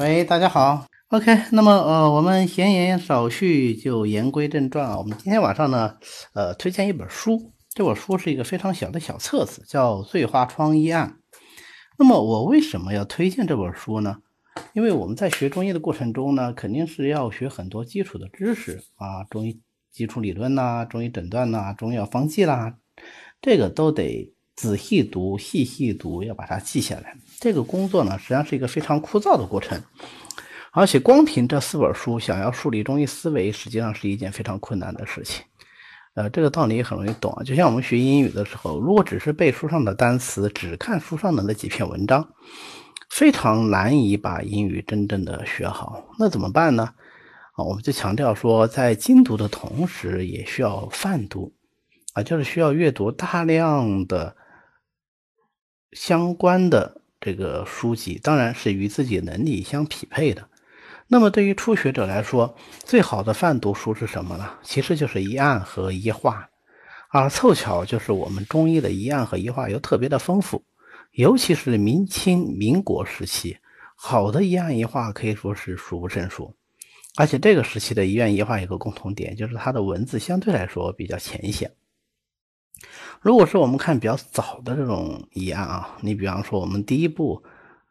[0.00, 0.86] 喂，大家好。
[1.08, 4.96] OK，那么呃，我们闲言少叙，就言归正传啊。
[4.96, 5.98] 我们今天晚上呢，
[6.32, 7.52] 呃，推荐一本书。
[7.74, 11.18] 这本书是一个非常小的小册子，叫《醉花窗医案》。
[11.98, 14.16] 那么我为什么要推荐这本书呢？
[14.72, 19.60] 因为我们在学中医的过程中呢，肯定是要学很多基础的知识啊，中医
[19.92, 22.76] 基础理论呐，中医诊断呐，中药方剂啦，
[23.42, 27.16] 这个都得仔细读、细细读，要把它记下来。
[27.38, 29.82] 这个工作呢，实际上是一个非常枯燥的过程，
[30.70, 35.42] 而且光凭这四本书，想要树立中医思维，实际上是一件非常困难的事情。
[36.12, 37.42] 呃，这个道理也很容易懂啊。
[37.42, 42.28] 就像我们学英语的时候，如果只是背书上的单词，只看书上的那几篇文章，
[43.08, 46.04] 非常难以把英语真正的学好。
[46.18, 46.92] 那怎么办呢？
[47.52, 51.50] 啊，我们就强调说，在精读的同时，也需要泛读，
[52.12, 54.36] 啊，就是需要阅读大量的
[55.92, 56.96] 相关的。
[57.22, 60.48] 这个书籍当然是与自己能力相匹配的。
[61.06, 64.48] 那么对于初学者来说，最好的泛读书是什么呢？
[64.62, 66.48] 其实就是一案和一画。
[67.10, 70.64] 而凑巧就是我们中医的一案和一画又特别的丰富，
[71.12, 73.58] 尤其是明清民国时期，
[73.96, 76.54] 好的一案一画可以说是数不胜数。
[77.16, 81.70] 而且这个时期的医院医话有个共同点，就是它的文字相对来说比较浅显。
[83.20, 87.42] 如果说我们看比较早的这种医案啊，你比方说我们第一部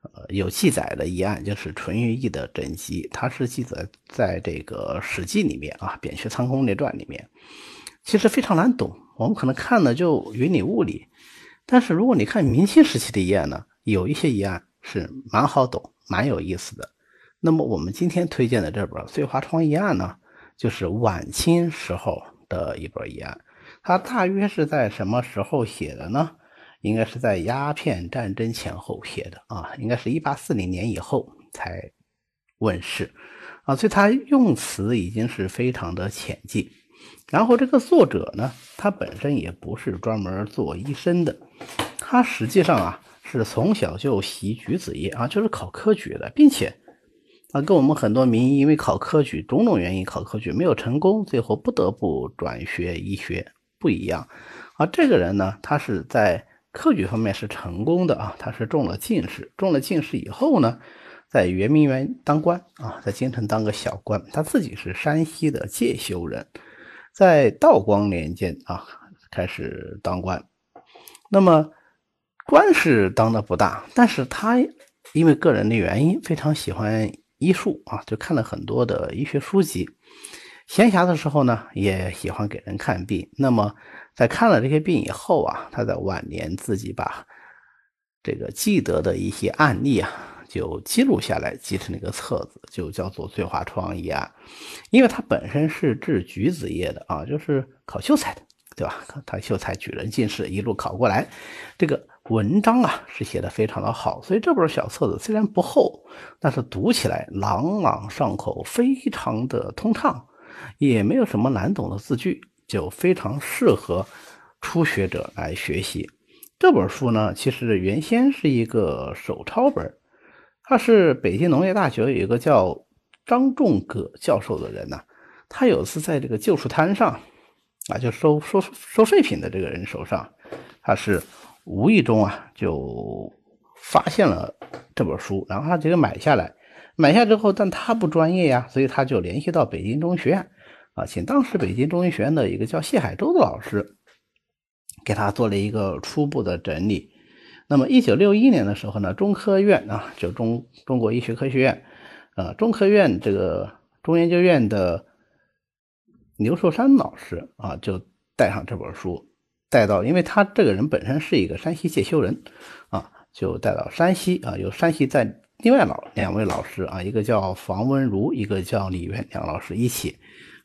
[0.02, 7.30] 呃有记载的医案就是淳于意的诊疾，它是记载在这个《史记》里面啊，《扁鹊仓公列传》里面，
[8.04, 11.08] 其实非常难懂，我们可能看了就云里雾里。
[11.66, 16.90] 但是如果你看明清时期的医案呢，有一些医案是蛮好懂、蛮有意思的。
[17.40, 20.16] 那么我们今天推荐的这本《醉花窗医案》呢，
[20.58, 23.40] 就是晚清时候的一本医案。
[23.90, 26.30] 它大约是在什么时候写的呢？
[26.82, 31.92] 应该是在鸦片战争前后写的啊，应该是一八四零年以后才
[32.60, 33.12] 问世
[33.64, 36.70] 啊，所以它用词已经是非常的浅近。
[37.32, 41.36] 然后这个作者呢，他本身也不是专门做医生的，
[41.98, 46.72] 他实际上啊是从小就习举子业啊，就是考科举的，并且
[47.54, 53.52] 啊跟我们很多名医因为考科举种种原因考科举没有成功，最后不得不转学医学。
[53.80, 54.28] 不一样，
[54.74, 60.80] 啊，这个人呢，他是在科举方面是成功的啊，他是中了进士，中了进士以后呢，
[61.30, 66.46] 在圆明园当官啊，在京城当个小官，他自己是山西的介休人，
[67.14, 68.86] 在道光年间啊
[69.32, 70.44] 开始当官，
[71.32, 71.72] 那么
[72.46, 74.58] 官是当的不大，但是他
[75.14, 79.90] 因为个人的原因非常喜欢医术啊，就看了很多的医学书籍。
[80.70, 83.28] 闲暇的时候呢，也喜欢给人看病。
[83.36, 83.74] 那么，
[84.16, 87.26] 在看了这些病以后啊，他在晚年自己把
[88.22, 90.12] 这个记得的一些案例啊，
[90.48, 94.32] 就记录下来，记成了一个册子，就叫做《醉花窗医案》。
[94.92, 98.42] 因为他本身是治举子业的啊，就是考秀才的，
[98.76, 99.04] 对吧？
[99.26, 101.28] 他秀才举人进士，一路考过来，
[101.80, 104.22] 这个文章啊是写的非常的好。
[104.22, 106.06] 所以这本小册子虽然不厚，
[106.40, 110.28] 但是读起来朗朗上口，非常的通畅。
[110.78, 114.06] 也没有什么难懂的字句，就非常适合
[114.62, 116.10] 初学者来学习。
[116.58, 119.94] 这本书呢，其实原先是一个手抄本，
[120.64, 122.86] 它是北京农业大学有一个叫
[123.26, 125.00] 张仲葛教授的人呢，
[125.48, 127.20] 他有次在这个旧书摊上
[127.88, 130.30] 啊，就收收收废品的这个人手上，
[130.82, 131.22] 他是
[131.64, 133.32] 无意中啊就
[133.78, 134.54] 发现了
[134.94, 136.54] 这本书，然后他直接买下来。
[137.02, 140.50] 买下之后，但他不专业呀，所以他就联系到北京中医学院，
[140.96, 143.96] 啊，请当时北京中医学院的一个叫谢海洲的老师，
[145.06, 147.10] 给他做了一个初步的整理。
[147.70, 151.86] 那么，一九六一年的时候呢，中科院啊，就中中国医学科学院，
[152.36, 153.72] 呃，中科院这个
[154.04, 155.06] 中研究院的
[156.36, 158.06] 刘寿山老师啊，就
[158.36, 159.26] 带上这本书，
[159.70, 162.44] 带到，因为他这个人本身是一个山西介休人，
[162.90, 165.40] 啊，就带到山西啊，由山西在。
[165.62, 170.16] 另外老两位老师啊，一个叫房文如，一个叫李元，两个老师一起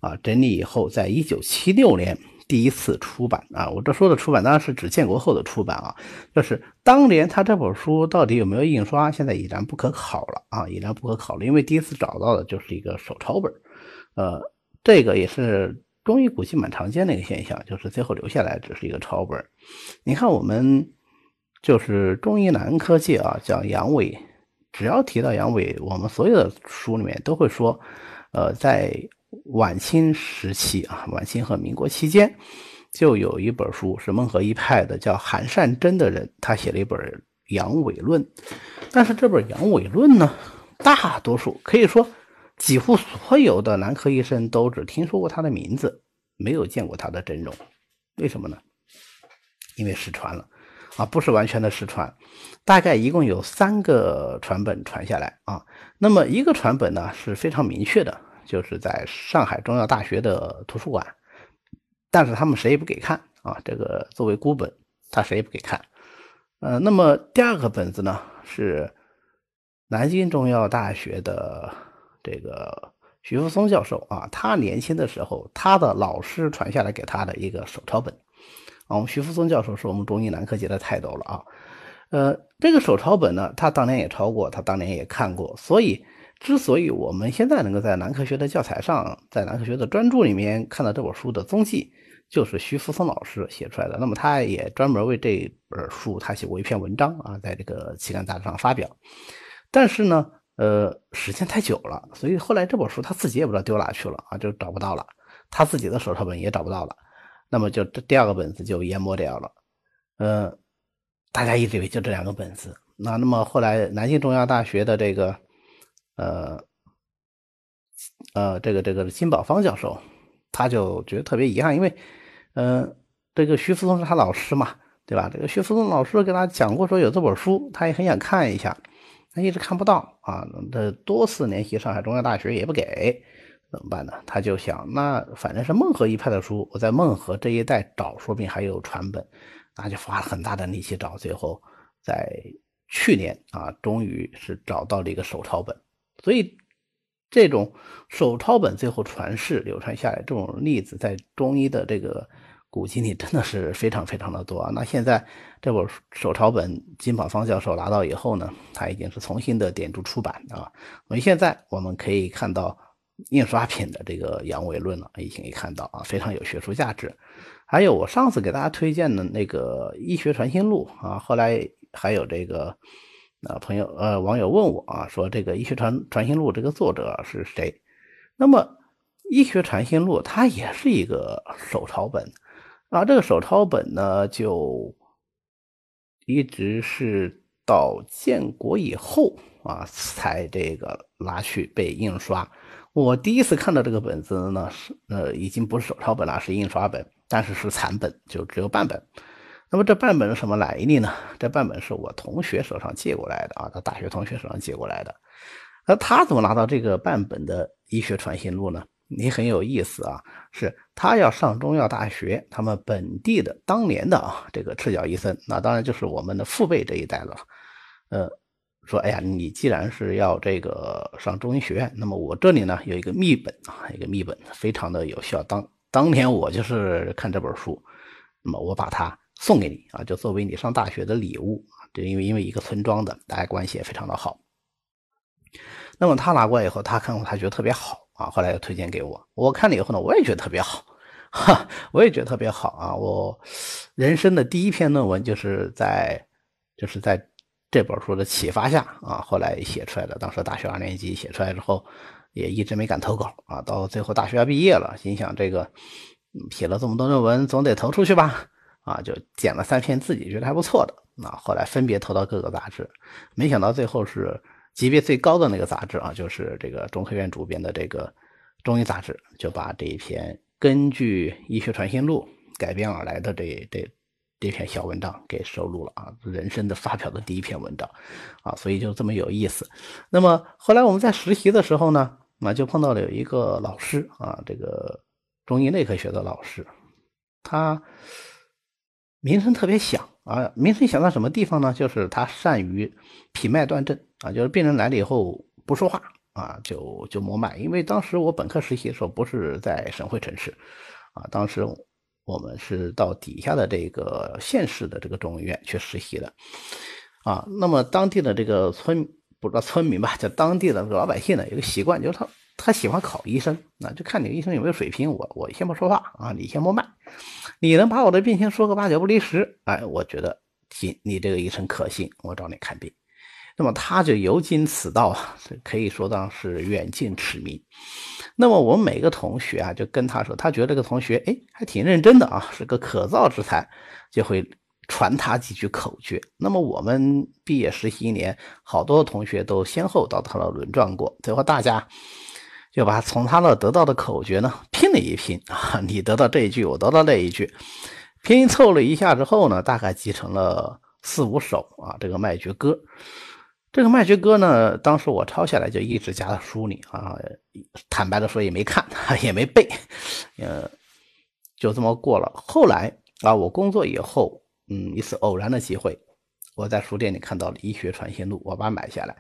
[0.00, 3.68] 啊整理以后，在一九七六年第一次出版啊。
[3.68, 5.92] 我这说的出版当然是指建国后的出版啊，
[6.32, 13.52] 就是当年他这本书到底有没有印刷，现在已然不可考了啊，已然不可考了，因为第一次找到的就是一个手抄本
[14.14, 14.40] 呃，
[14.84, 19.44] 这个也是中医古籍蛮常见的一个现象，就是最后留下来只是一个抄本
[20.04, 20.88] 你看我们
[21.62, 24.16] 就是中医男科界啊，讲阳痿。
[24.74, 27.78] 只要提到阳痿，我们所有的书里面都会说，
[28.32, 28.92] 呃，在
[29.44, 32.36] 晚清时期啊，晚清和民国期间，
[32.90, 36.98] 就有一本书是孟河一派的，叫韩善贞的人，他写了一本
[37.54, 38.20] 《阳痿论》。
[38.90, 40.34] 但是这本《阳痿论》呢，
[40.78, 42.04] 大多数可以说
[42.56, 46.02] 几乎所有的男科医生都只听说过他的名字，
[46.36, 47.54] 没有见过他的真容。
[48.16, 48.58] 为什么呢？
[49.76, 50.48] 因为失传了
[50.96, 52.14] 啊，不是完全的失传，
[52.64, 55.64] 大概一共有三个传本传下来啊。
[55.98, 61.04] 那么一个传本呢是非常明确的，就是在上海中药大学的图书馆，
[62.10, 63.60] 但是他们谁也不给看啊。
[63.64, 64.72] 这个作为孤本，
[65.10, 65.84] 他谁也不给看。
[66.60, 68.88] 呃，那么第二个本子呢是
[69.88, 71.74] 南京中药大学的
[72.22, 72.92] 这个
[73.22, 78.16] 徐福松教授啊，他年轻的时候他的老师传下来给他的一个手抄本。
[78.86, 81.42] 啊，我们徐福松教授是我们中医男科界的泰斗了啊。
[82.10, 86.04] 呃，这个手抄本呢，他当年也抄过，他当年也看过，所以
[86.38, 91.90] 之所以我们现在能够在男科学的教材上，在男科学的专著里面看到这本书的踪迹，
[92.28, 93.96] 就是徐福松老师写出来的。
[93.98, 98.88] 那么他也专门为这本书他写过一篇文章啊，在这个期刊杂志上发表。
[99.72, 105.04] 但是呢，呃，时间太久了，所以后来这本书他自己也不知道丢哪去了啊，就找不到了，
[105.50, 106.94] 他自己的手抄本也找不到了。
[107.54, 109.48] 那么就这第二个本子就淹没掉了，
[110.18, 110.52] 呃，
[111.30, 112.76] 大家一直以为就这两个本子。
[112.96, 115.36] 那那么后来南京中药大学的这个，
[116.16, 116.60] 呃，
[118.34, 119.96] 呃，这个这个金宝芳教授，
[120.50, 121.94] 他就觉得特别遗憾，因为，
[122.54, 122.92] 呃，
[123.36, 124.74] 这个徐福松是他老师嘛，
[125.06, 125.30] 对吧？
[125.32, 128.76] 这个徐福松老师给他讲过说有这本书，他也很想看一下，
[129.32, 133.22] 他一直看不到啊，他多次联系上海中药大学也不给。
[133.74, 134.12] 怎么办呢？
[134.24, 139.26] 他就想，那反正是孟河一派的书，我在孟河这一带找，说不定还有传本，
[139.76, 141.60] 那就花了很大的力气找，最后
[142.00, 142.40] 在
[142.86, 145.76] 去年啊，终于是找到了一个手抄本。
[146.22, 146.56] 所以
[147.30, 147.72] 这种
[148.08, 152.28] 手抄本最后传世流传下来这种例子，在中医的这个
[152.70, 154.70] 古籍里真的是非常非常的多啊。
[154.72, 155.26] 那现在
[155.60, 160.70] 这本手抄本金宝芳教授拿到以后呢，他已经是重新的点注出版啊。
[161.08, 162.78] 所以现在我们可以看到。
[163.30, 167.16] 印刷品的这个阳痿论了，已经可以看到啊，非常有学术价值。
[167.66, 172.76] 还有我上次给大家推荐的那个《医学传心录》啊，后来还有这个
[173.48, 177.80] 呃朋友呃网友问我啊，说这个《医学传传心录》这个作者是谁？
[178.36, 178.60] 那么
[179.30, 182.32] 《医学传心录》它也是一个手抄本
[182.90, 184.94] 啊，这个手抄本呢就
[186.26, 192.50] 一直是到建国以后啊才这个拿去被印刷。
[192.94, 199.04] 我第一次看到这个本子呢，是呃，已经不是手抄本了，是印刷本，但是是残本，就只有半本。
[199.68, 201.12] 那么这半本是什么来历呢？
[201.36, 205.12] 这半本是我同学手上借过来的啊，他大学同学手上借过来的。
[205.88, 208.84] 那他怎么拿到这个半本的《医学传心录》呢？
[209.08, 217.36] 你很有意思啊，是他要上中药大学，他们本地的当年的啊这个赤脚医生，那当然就是我们的父辈这一代了，
[218.10, 218.30] 呃。
[218.86, 225.42] 说，哎呀，你既然是要这个上中医学院，那么我这里呢有一个秘本啊，一个秘本非常的有效。
[225.44, 227.82] 当当年我就是看这本书，
[228.42, 231.88] 那么我把它送给你啊，就作为你上大学的礼物啊。
[231.92, 234.40] 这因为因为一个村庄的，大家关系也非常的好。
[235.98, 239.28] 那么他拿过来以后，他看过，他觉得特别好啊，后来又推荐给我。
[239.34, 240.84] 我看了以后呢，我也觉得特别好，
[241.30, 242.94] 哈，我也觉得特别好啊。
[242.94, 243.40] 我
[243.94, 246.26] 人生的第一篇论文就是在
[246.76, 247.28] 就是在。
[247.74, 250.14] 这本书的启发下啊，后来写出来的。
[250.20, 251.84] 当时大学二年级写出来之后，
[252.32, 253.60] 也一直没敢投稿啊。
[253.62, 255.68] 到最后大学要毕业了，心想这个
[256.52, 258.46] 写了这么多论文，总得投出去吧？
[258.82, 260.94] 啊，就捡了三篇自己觉得还不错的。
[261.16, 262.88] 那后来分别投到各个杂志，
[263.34, 264.40] 没想到最后是
[264.72, 268.14] 级别最高的那个杂志啊，就是这个中科院主编的这个
[268.62, 272.24] 中医杂志，就把这一篇根据《医学传心录》
[272.56, 273.84] 改编而来的这这。
[274.44, 277.88] 这篇小文章给收录了啊，人生的发表的第一篇文章，
[278.42, 279.66] 啊，所以就这么有意思。
[280.10, 285.02] 那么后来我们在实习的时候呢，那就碰到了有一个老师啊，这个
[285.46, 286.66] 中医内科学的老师，
[287.42, 287.82] 他
[289.20, 291.72] 名声特别响啊，名声响到什么地方呢？
[291.72, 292.94] 就是他善于
[293.32, 296.02] 品脉断症啊，就是病人来了以后不说话
[296.34, 297.56] 啊，就就摸脉。
[297.56, 300.54] 因为当时我本科实习的时候不是在省会城市
[301.14, 301.66] 啊，当时。
[302.24, 306.32] 我们是到底下的这个县市的这个中医院去实习的，
[307.24, 309.06] 啊，那么当地的这个村
[309.40, 312.26] 不知道村民吧，就当地的老百姓呢，有个习惯，就是他
[312.56, 315.10] 他喜欢考医生，那就看你医生有没有水平。
[315.10, 316.86] 我我先不说话啊，你先摸脉，
[317.60, 320.40] 你能把我的病情说个八九不离十，哎，我觉得
[320.70, 322.90] 行，你这个医生可信，我找你看病。
[323.56, 327.62] 那么他就游经此道啊，可以说当是远近驰名。
[328.36, 333.68] 那么我们每个同学啊，就跟他说，他觉得这个同学哎还挺认真的啊，是个可造之才，
[334.10, 334.44] 就会
[334.88, 336.20] 传他几句口诀。
[336.36, 341.86] 那么我们毕业实习一年，好多同学都先后到他那轮转过，最后大家
[342.72, 347.54] 就把从他那得到的口诀呢拼了一拼啊，你得到这一句，我得到那一句，
[348.24, 352.76] 拼凑了一下之后呢，大概集成了四五首啊这个卖诀歌。
[353.70, 357.16] 这个卖诀歌呢，当时我抄下来就一直夹在书里啊，
[357.88, 358.84] 坦白的说也没看，
[359.22, 359.68] 也没背，
[360.38, 360.70] 呃，
[361.56, 362.32] 就这么过了。
[362.34, 362.92] 后来
[363.22, 365.98] 啊，我工作以后，嗯，一次偶然的机会，
[366.56, 369.16] 我在书店里看到了《医学传心录》，我把它买下来。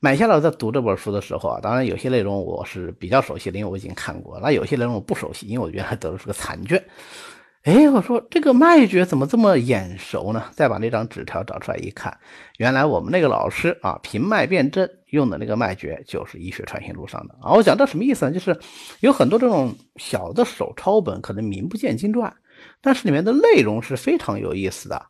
[0.00, 6.82] 买下来在读这本书的时候啊，当然有些内容我是比较熟悉的，因为我已经看过；那有些内容我不熟悉，因为我原来得的是个残卷。
[7.66, 10.44] 哎，我说这个脉诀怎么这么眼熟呢？
[10.52, 12.16] 再把那张纸条找出来一看，
[12.58, 17.50] 原来我们那个老师啊，平脉辨证用的那个脉诀就是《医学传心录》上的啊。
[17.54, 18.30] 我讲这什么意思呢？
[18.30, 18.56] 就是
[19.00, 22.32] 有很多这种小的手抄本，可能名不见经传，
[22.80, 25.04] 但是里面的内容是非常有意思的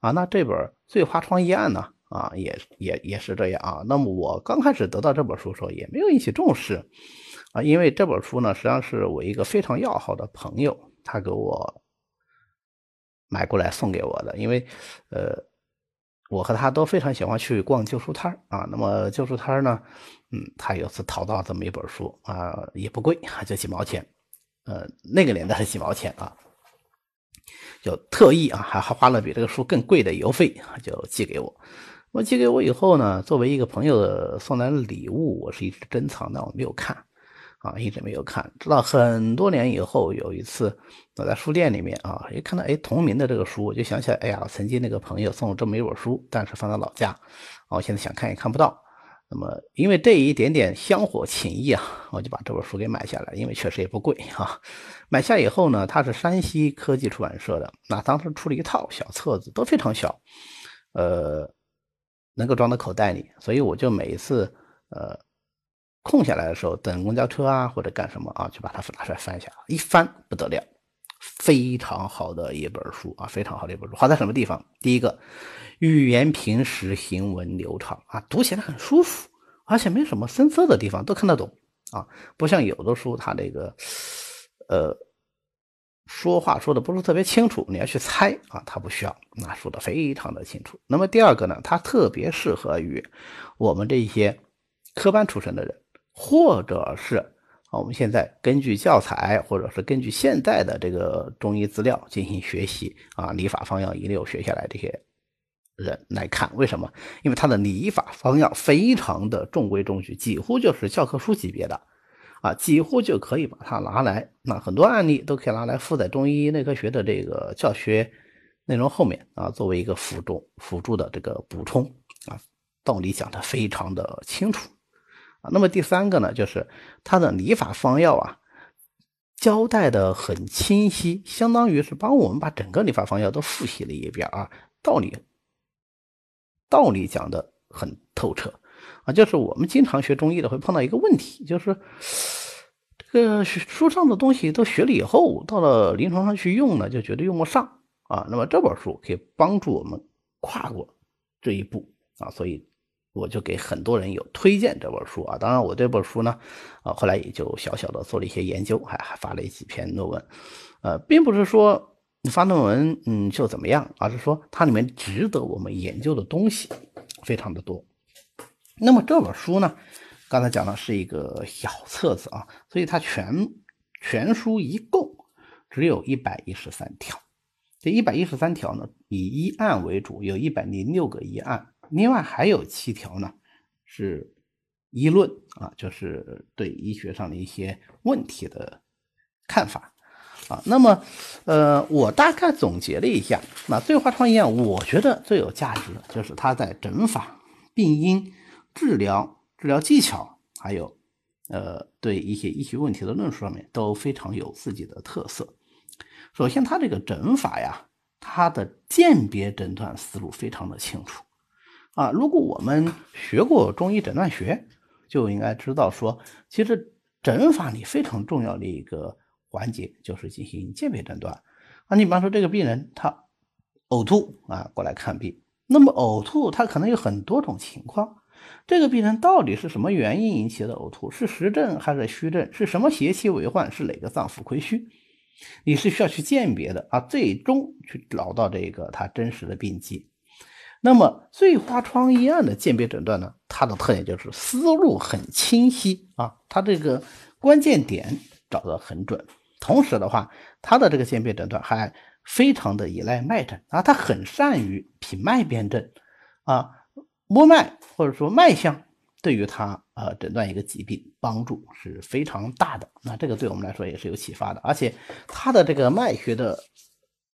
[0.00, 0.10] 啊。
[0.10, 0.54] 那这本
[0.86, 3.82] 《醉花窗医案》呢，啊，也也也是这样啊。
[3.86, 6.84] 那么我刚开始得到这本书的时候，也没有引起重视
[7.54, 11.80] 啊，因为这本书呢，实际上是我一个非常要好的朋友，他给我。
[13.28, 14.66] 买过来送给我的，因为，
[15.10, 15.36] 呃，
[16.30, 18.66] 我和他都非常喜欢去逛旧书摊啊。
[18.70, 19.80] 那么旧书摊呢，
[20.30, 24.06] 嗯，他有次淘到这么一本书啊，也不贵，就几毛钱，
[24.64, 26.36] 呃，那个年代是几毛钱啊，
[27.82, 31.54] 就特意啊，还还花了比这个书更贵的邮费，就寄给我。
[32.12, 36.96] 我寄给我以后呢，作为一个朋友送来的礼物，我是一直珍藏的，我没有看。
[37.64, 40.78] 啊，一直没有看，直到很多年以后，有一次
[41.16, 48.78] 我在书店里面啊，一看到哎同名的这个书，我就想起来，哎呀，曾经那个朋友送了这么一本书，但是放在老家，啊，我现在想看也看不到。
[49.30, 54.60] 那么因为这一点点香火情谊啊，我就把这本书给买下来，因为确实也不贵哈。
[55.08, 60.20] 买下以后呢，它是山西科技出版社的，那当时出了一套小册子，都非常小，
[60.92, 61.50] 呃，
[62.34, 64.54] 能够装到口袋里，所以我就每一次
[64.90, 65.18] 呃。
[66.04, 70.62] 空下来的时候，等公交车啊，或者干什么啊，就把它拿出来翻一下，一翻不得了，
[71.18, 73.96] 非常好的一本书啊，非常好的一本书。
[73.96, 74.62] 好在什么地方？
[74.80, 75.18] 第一个，
[75.78, 79.30] 语言平实，行文流畅啊，读起来很舒服，
[79.64, 81.50] 而且没什么生涩的地方，都看得懂
[81.90, 82.06] 啊。
[82.36, 83.74] 不像有的书，它这个
[84.68, 84.94] 呃
[86.04, 90.78] 说话说的不是特别清楚，你要去猜啊，它不需要，那说的非常的清楚。
[90.86, 93.02] 那么第二个呢，它特别适合于
[93.56, 94.38] 我们这一些
[94.94, 95.74] 科班出身的人。
[96.14, 97.16] 或者是
[97.70, 105.02] 啊，我们现在根据教材，或者是根据现在的这个中医资料进行学习啊，理法方药一溜学下来，这些
[105.74, 106.88] 人来看，为什么？
[107.24, 111.80] 因为他的理法方药非常的中规中矩，几乎就是教科书级别的
[112.42, 118.08] 啊，几乎就可以把它拿来，那很多案例都可以拿来附在中医内科学的这个教学
[118.66, 121.82] 内容后面啊，作为一个辅助辅助的这个补充
[122.26, 122.38] 啊，
[122.84, 124.70] 道理讲的非常的清楚。
[125.50, 126.66] 那么第三个呢，就是
[127.02, 128.38] 它的理法方药啊，
[129.36, 134.50] 交代的很清晰，相当于是帮我们把整个理法方药都复习了一遍啊，
[134.82, 135.16] 道理
[136.68, 138.52] 道理讲的很透彻
[139.04, 141.76] 啊，就是我们经常学中医的会碰到一个问题，就是
[143.12, 148.26] 这个书上的东西都学了以后，到了临床上去用呢，就觉得用不上啊。
[148.30, 150.02] 那么这本书可以帮助我们
[150.40, 150.96] 跨过
[151.40, 152.68] 这一步啊，所以。
[153.14, 156.36] 我就给很多人有推荐这本书啊，当然我这本书呢，
[156.82, 160.26] 啊后来也就小小的做了一些研究，还还发了几篇论文，
[160.82, 166.68] 呃，并不是说发论文嗯就怎么样，而是说它里面值得我们研究的东西
[167.22, 167.84] 非常的多。
[168.78, 169.76] 那么这本书呢，
[170.28, 173.48] 刚才讲的是一个小册子啊，所以它全
[174.00, 175.08] 全书一共
[175.70, 177.16] 只有一百一十三条，
[177.78, 181.73] 这一百一十三条呢，以一案为主，有一百零六个一案。
[181.94, 183.34] 另外还有七条呢，
[183.84, 184.34] 是
[184.90, 188.82] 议论啊，就是对医学上的一些问题的
[189.46, 189.92] 看法
[190.48, 190.62] 啊。
[190.66, 191.02] 那么，
[191.44, 197.40] 呃，我大概总结了一下，那对话创医案，我觉得最有价值的就是它在诊法、
[197.74, 198.32] 病因、
[198.74, 200.96] 治疗、治疗技巧，还有
[201.48, 205.54] 呃对一些医学问题的论述上面都非常有自己的特色。
[206.32, 207.86] 首先，它这个诊法呀，
[208.18, 211.22] 它的鉴别诊断思路非常的清楚。
[211.94, 214.66] 啊，如果我们学过中医诊断学，
[215.08, 219.16] 就应该知道说，其实诊法里非常重要的一个
[219.48, 221.42] 环节就是进行鉴别诊断。
[221.86, 223.24] 啊，你比方说这个病人他
[223.90, 228.16] 呕吐啊，过来看病，那么呕吐他可能有很多种情况，
[228.66, 231.10] 这个病人到底是什么原因引起的呕吐？
[231.10, 232.52] 是实症还是虚症？
[232.52, 233.70] 是什么邪气为患？
[233.70, 234.88] 是哪个脏腑亏虚？
[235.64, 240.10] 你是需要去鉴别的啊，最终去找到这个他真实的病机。
[240.86, 247.02] 那么醉花窗一案的鉴别诊断呢，它的特点就是思路很清晰啊，它这个
[247.38, 248.18] 关键点
[248.50, 249.26] 找得很准。
[249.60, 251.90] 同时的话，它的这个鉴别诊断还
[252.26, 255.90] 非常的依赖脉诊啊，它很善于品脉辨证
[256.42, 256.70] 啊，
[257.28, 258.82] 摸脉或者说脉象。
[259.22, 264.94] 对于他呃诊断一个疾病帮助是非常大的，那这个对我们来说也是有启发的，而且
[265.26, 266.58] 他的这个脉学的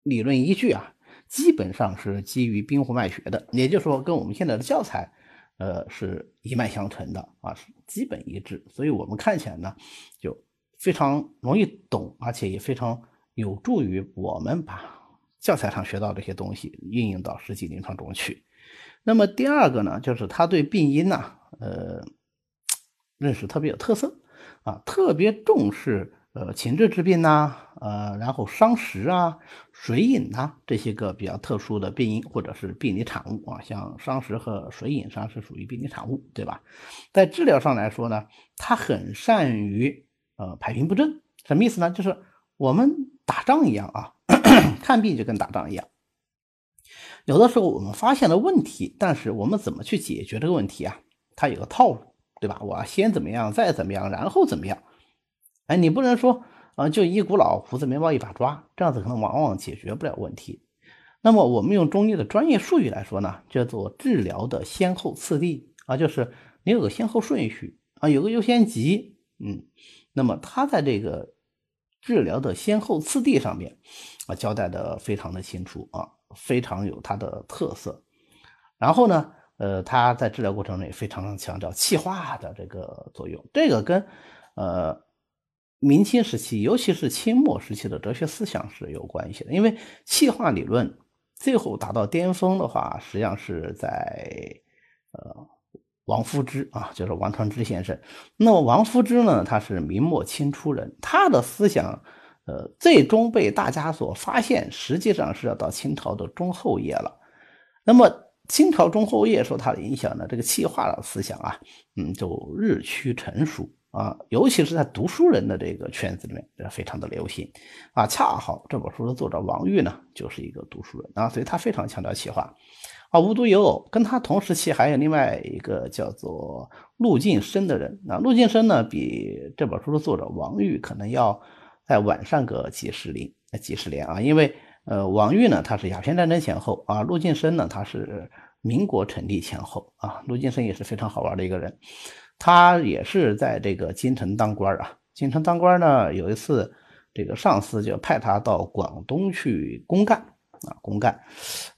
[0.04, 0.94] 理论依据啊，
[1.30, 5.10] 基本上是基于滨湖脉学的，也就是说跟我们现在的教材
[5.58, 9.74] 呃是一脉相承的啊，是基本一致，所以我们看起来呢
[10.20, 10.38] 就
[10.78, 13.02] 非常容易懂，而且也非常
[13.36, 14.94] 有助于我们把
[15.40, 18.44] 教材上学到这些东西运用到实际临床中去。
[19.04, 21.36] 那么第二个呢，就是他对病因呢。
[21.60, 22.06] 呃，
[23.18, 24.22] 认识特别有特色
[24.64, 29.38] 啊，特别重视呃情志之病呐，呃，然后伤食啊、
[29.72, 36.62] 水饮呐这些个比较特殊的病因或者是病理产物啊，像伤食和水饮上是属于病理产物，对吧？
[37.12, 38.26] 在治疗上来说呢，
[38.58, 40.06] 他很善于
[40.38, 41.90] 呃排兵布阵，什么意思呢？
[41.90, 42.16] 就是
[42.58, 44.14] 我们打仗一样啊，
[44.84, 45.88] 看病就跟打仗一样，
[47.26, 51.00] 有的时候我们发现了问题，但是我们怎么去解决这个问题啊？
[51.36, 52.00] 它有个套路，
[52.40, 52.60] 对吧？
[52.62, 54.78] 我要先怎么样，再怎么样，然后怎么样？
[55.70, 60.64] 哎，你不能说啊，就一股脑，胡子眉毛一把抓，这样子可能往往解决不了问题。
[61.22, 66.34] 那么我们用中医的专业术语来说呢，叫做治疗的先后次第啊，就是
[66.64, 69.68] 你有个先后顺序啊，有个优先级，嗯，
[70.12, 71.34] 那么它在这个
[72.02, 73.78] 治疗的先后次第上面
[74.26, 78.04] 啊，交代的非常的清楚啊，非常有它的特色。
[78.80, 79.32] 然后呢？
[79.60, 84.02] 呃，他在治疗过程中也非常强调气化的这个作用，这个跟
[84.56, 84.98] 呃
[85.80, 89.54] 明清时期，尤其是清末时期的哲学思想是有关系的。
[89.54, 90.98] 因为气化理论
[91.36, 94.54] 最后达到巅峰的话，实际上是在
[95.12, 95.48] 呃
[96.06, 98.00] 王夫之啊，就是王传之先生。
[98.38, 102.02] 那么王夫之呢，他是明末清初人，他的思想
[102.46, 107.20] 呃最终被大家所发现，实际上是要到清朝的中后叶了。
[107.84, 108.26] 那么。
[108.50, 111.56] 清朝中后叶受他的影响呢，这个气化的思想啊，
[111.98, 117.50] 嗯，就日趋成熟啊，尤其是在读书人的这个圈子里面，这非常的流行
[117.94, 118.06] 啊。
[118.06, 122.54] 恰好这本书的作者王玉呢，就是一个读书人啊，所以他非常强调气化
[123.12, 123.20] 啊。
[123.20, 128.18] 无独有偶，跟他同时期还有另外一个叫做陆晋生的人啊。
[128.18, 131.42] 陆晋生呢，比这本书的作者王玉可能要
[131.86, 134.56] 再晚上个几十年，几十年啊，因为。
[134.86, 138.28] 呃，王玉呢，他是鸦片战争前后啊；陆晋生呢，他是
[138.62, 140.24] 民国成立前后啊。
[140.26, 141.78] 陆晋生也是非常好玩的一个人，
[142.40, 144.92] 他也是在这个京城当官啊。
[145.14, 146.74] 京城当官呢，有一次
[147.14, 150.18] 这个上司就派他到广东去公干
[150.68, 151.20] 啊，公干，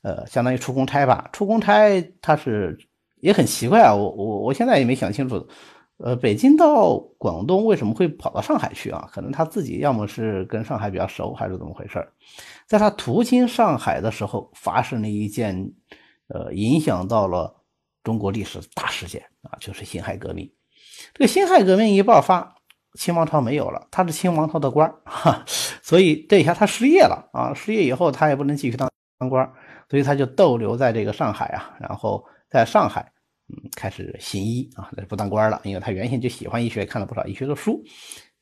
[0.04, 1.30] 呃，相当于出公差吧。
[1.34, 2.78] 出公差他是
[3.16, 5.46] 也很奇怪啊，我我我现在也没想清楚。
[6.04, 9.08] 呃，北京到广东为什么会跑到上海去啊？
[9.12, 12.04] 可能他自己要么是跟上海比较熟，还是怎么回事
[12.66, 15.72] 在他途经上海的时候，发生了一件，
[16.30, 17.56] 呃，影响到了
[18.04, 20.52] 中国历史大事件啊，就是辛亥革命。
[21.14, 22.56] 这个辛亥革命一爆发，
[22.94, 25.44] 清王朝没有了，他是清王朝的官哈，
[25.82, 27.54] 所以这一下他失业了啊。
[27.54, 29.52] 失业以后，他也不能继续当当官，
[29.90, 33.12] 所以他就逗留在这个上海啊，然后在上海。
[33.54, 37.84] 嗯，开始行医啊，就不当官了，因为他原先就喜欢医学，看了不少医学的书。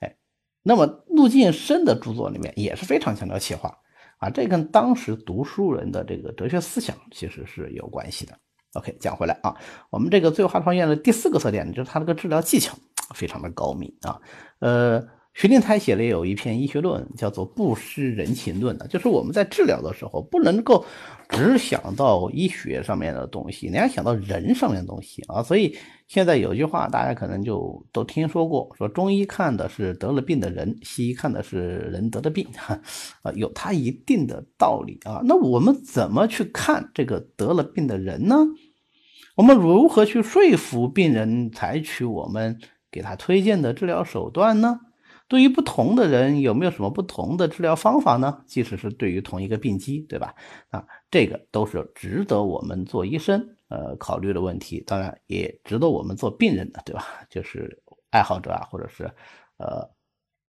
[0.02, 0.16] 哎，
[0.62, 3.76] 那么陆晋生的著作里面也是非常强调气化
[4.20, 8.38] 啊，这跟当时读书人的这个哲学思想其实是有关系的。
[8.74, 9.56] OK，讲回来啊，
[9.90, 12.78] 我们这个最后化创院的第四个特点就是它这个治疗技巧
[13.14, 14.20] 非常的高明啊，
[14.60, 15.19] 呃。
[15.40, 20.84] 徐令台写了有一篇医学论，叫做《不失人情论》的，就是我们在治疗的时候不能够
[21.30, 25.42] 只想到医学上面的东西，你要想到人上面的东西啊。
[25.42, 25.78] 所以
[26.10, 32.46] 现在有句话，大家可能就都听说过，说中医看的是得了病的人，西医看的是人得的病，
[33.24, 35.22] 啊，有它一定的道理啊。
[35.24, 38.46] 那我们怎么去看这个得了病的人呢？
[39.38, 42.60] 我们如何去说服病人采取我们
[42.92, 44.82] 给他推荐的治疗手段呢？
[45.30, 48.44] 对于不同的人有没有什么不同的治疗方法呢？
[48.48, 50.36] 即使是对于同一个病机，对吧？
[50.70, 53.40] 啊，这个都是值得我们做医生
[53.70, 57.06] 呃考虑的问题，当然也值得我们做病人的，对吧？
[57.30, 59.04] 就是爱好者啊，或者是
[59.58, 59.88] 呃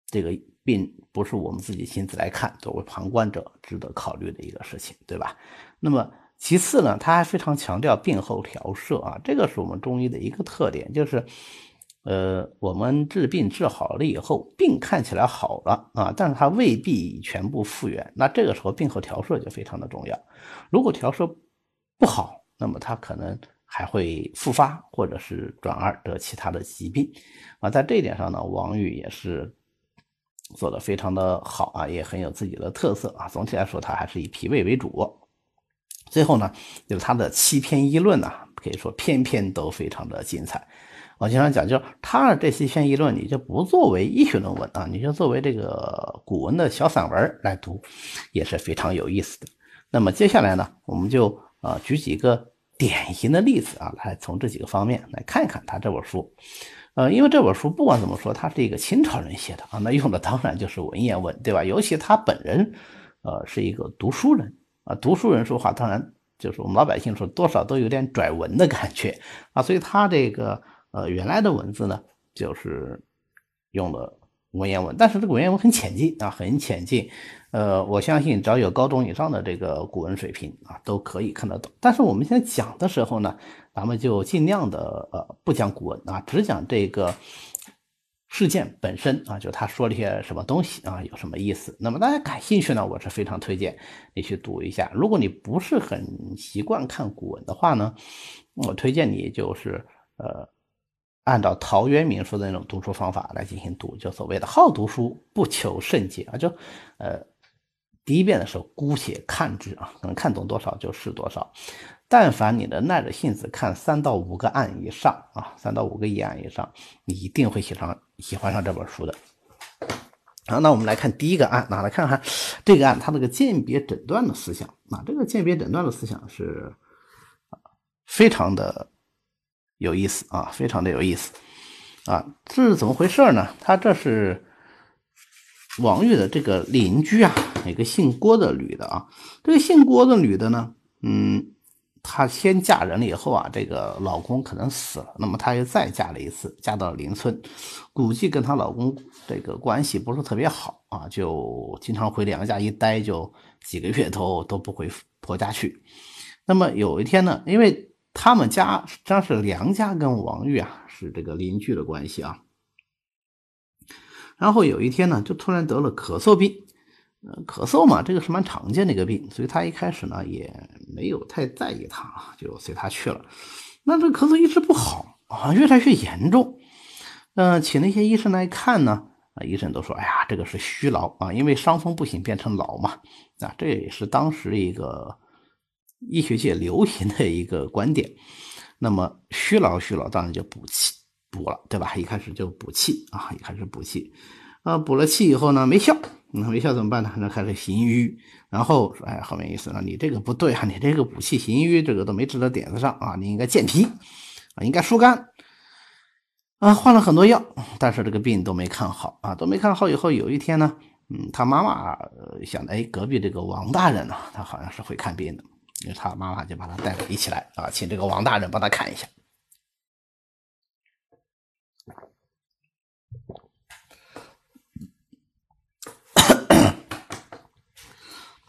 [0.09, 5.37] 这个病不是我们自己亲自来看，作为旁观者值得考虑的一个事情，对吧？
[5.79, 11.25] 那么其次呢，他还非常强调病后调摄啊，这个是我们中医的一个特点，就是
[12.05, 18.13] 呃，我们治病治好了以后，病看起来好了啊，但是它未必全部复原。
[18.15, 20.19] 那这个时候病后调摄就非常的重要。
[20.71, 21.27] 如果调摄
[21.99, 27.11] 不好，那么它可能还会复发，或者是转而得其他的疾病
[27.61, 27.71] 啊。
[27.71, 29.51] 在这一点上呢，王玉也是
[30.57, 33.27] 做的非常的好啊，也很有自己的特色啊。
[33.29, 35.19] 总体来说，他还是以脾胃为主。
[36.11, 36.53] 最后呢，
[36.87, 40.69] 就是他的七篇议论呢，可以说篇篇都非常的精彩。
[41.19, 47.81] 我经常讲，就是他的这些篇议论，你就不作为医学论文啊，你就作为这个古文的小散文来读，
[48.33, 49.47] 也是非常有意思的。
[49.91, 56.29] 那么接下来呢，我们就啊举几个典型的例子啊，来从这几个方面来看一看他这本书。
[56.95, 61.63] 呃，因为这本书不管怎么说，他是一个清朝人写的啊，那用的当然就是文言文，对吧？
[61.63, 62.75] 尤其他本人，
[63.23, 69.17] 呃，是一个读书人啊，读书人说话当然就是我们老百姓说多少都有点拽文的感觉
[69.53, 70.61] 啊，所以他这个。
[70.95, 72.01] 呃，原来的文字呢，
[72.35, 73.03] 就是
[73.73, 74.17] 用的
[74.53, 77.11] 文言文，但是这个文言文很浅近啊，很浅近。
[77.51, 81.73] 呃，我相信只要有高中以上的这个古文水平啊，都可以看得懂。
[81.81, 83.37] 但是我们现在讲的时候呢，
[83.75, 87.13] 咱们就尽量的呃不讲古文啊，只讲这个
[88.29, 91.77] 事件本身啊，就他说了些什么东西啊，有什么意思。
[91.81, 93.77] 那么大家感兴趣呢，我是非常推荐
[94.15, 94.93] 你去读一下。
[94.95, 97.93] 如果你不是很习惯看古文的话呢，
[98.55, 99.85] 我推荐你就是
[100.19, 100.49] 呃。
[101.25, 106.49] 按照陶渊明说的那种读书方法来进行读，就所谓的好读书不求甚解啊，就
[106.99, 107.19] 呃
[108.05, 111.51] 第一遍的时候姑且看之啊，能看懂多少就是多少。
[112.09, 116.71] 但凡你能耐着性子看三到五个案以上啊，三到五个议案以上，
[117.07, 119.15] 你一定会喜上喜欢上这本书的。
[120.47, 122.21] 好，那我们来看第一个案，那来看看
[122.67, 126.71] 这个案它这个鉴别诊断的思想啊，这个鉴别诊断的思想是
[128.05, 128.91] 非常的。
[129.79, 131.33] 有意思啊，非常的有意思
[132.07, 132.25] 啊！
[132.45, 133.49] 这是怎么回事呢？
[133.61, 134.45] 他这是
[135.79, 137.35] 王玉的这个邻居啊，
[137.67, 139.07] 一个姓郭的女的啊。
[139.43, 141.45] 这个姓郭的女的呢，嗯，
[142.03, 147.41] 她先嫁人了以后啊，这个老公可能死了，那么她又再嫁了一次，嫁到了邻村，
[147.93, 148.95] 估计跟她老公
[149.27, 153.33] 这个关系不是特别好啊，就经常回娘家一待就
[153.67, 154.89] 几个月都都不回
[155.21, 155.83] 婆家去。
[156.47, 162.39] 那么有一天呢，因为他们家实际上是梁家跟王玉啊是这个邻居的关系啊。
[164.39, 166.55] 然后有一天呢，就突然得了咳嗽病。
[167.27, 170.53] 呃，咳嗽嘛，这个是蛮常见的一个病，所以他一开始呢也
[170.95, 173.25] 没有太在意他啊，就随他去了。
[173.83, 176.59] 那这咳嗽一直不好啊，越来越严重。
[177.35, 183.01] 嗯，请那些医生来看呢，啊，医生都说，哎呀，这个是虚劳啊，因为伤风不行变成劳嘛。
[183.41, 185.19] 啊，这也是当时一个。
[186.09, 188.11] 医学界流行的一个观点，
[188.79, 190.95] 那么虚劳虚劳当然就补气
[191.31, 191.95] 补了，对吧？
[191.97, 194.13] 一开始就补气啊，一开始补气，
[194.63, 195.97] 啊，补了气以后呢没效，
[196.33, 197.13] 那没效怎么办呢？
[197.17, 198.17] 那开始行瘀，
[198.51, 203.85] 然后说，哎，后面意思呢，你这个不对啊，你这个补气行瘀这个都没治到点子上啊，你应该健脾
[204.55, 205.29] 啊，应该疏肝
[206.61, 207.45] 啊，换了很多药，
[207.79, 210.77] 但是这个病都没看好啊，都没看好以后，有一天呢，
[211.09, 211.97] 嗯，他妈妈
[212.45, 215.45] 想，哎，隔壁这个王大人呢，他好像是会看病的。
[215.81, 219.07] 因为他妈妈就把他带回一起来啊，请这个王大人帮他看一下。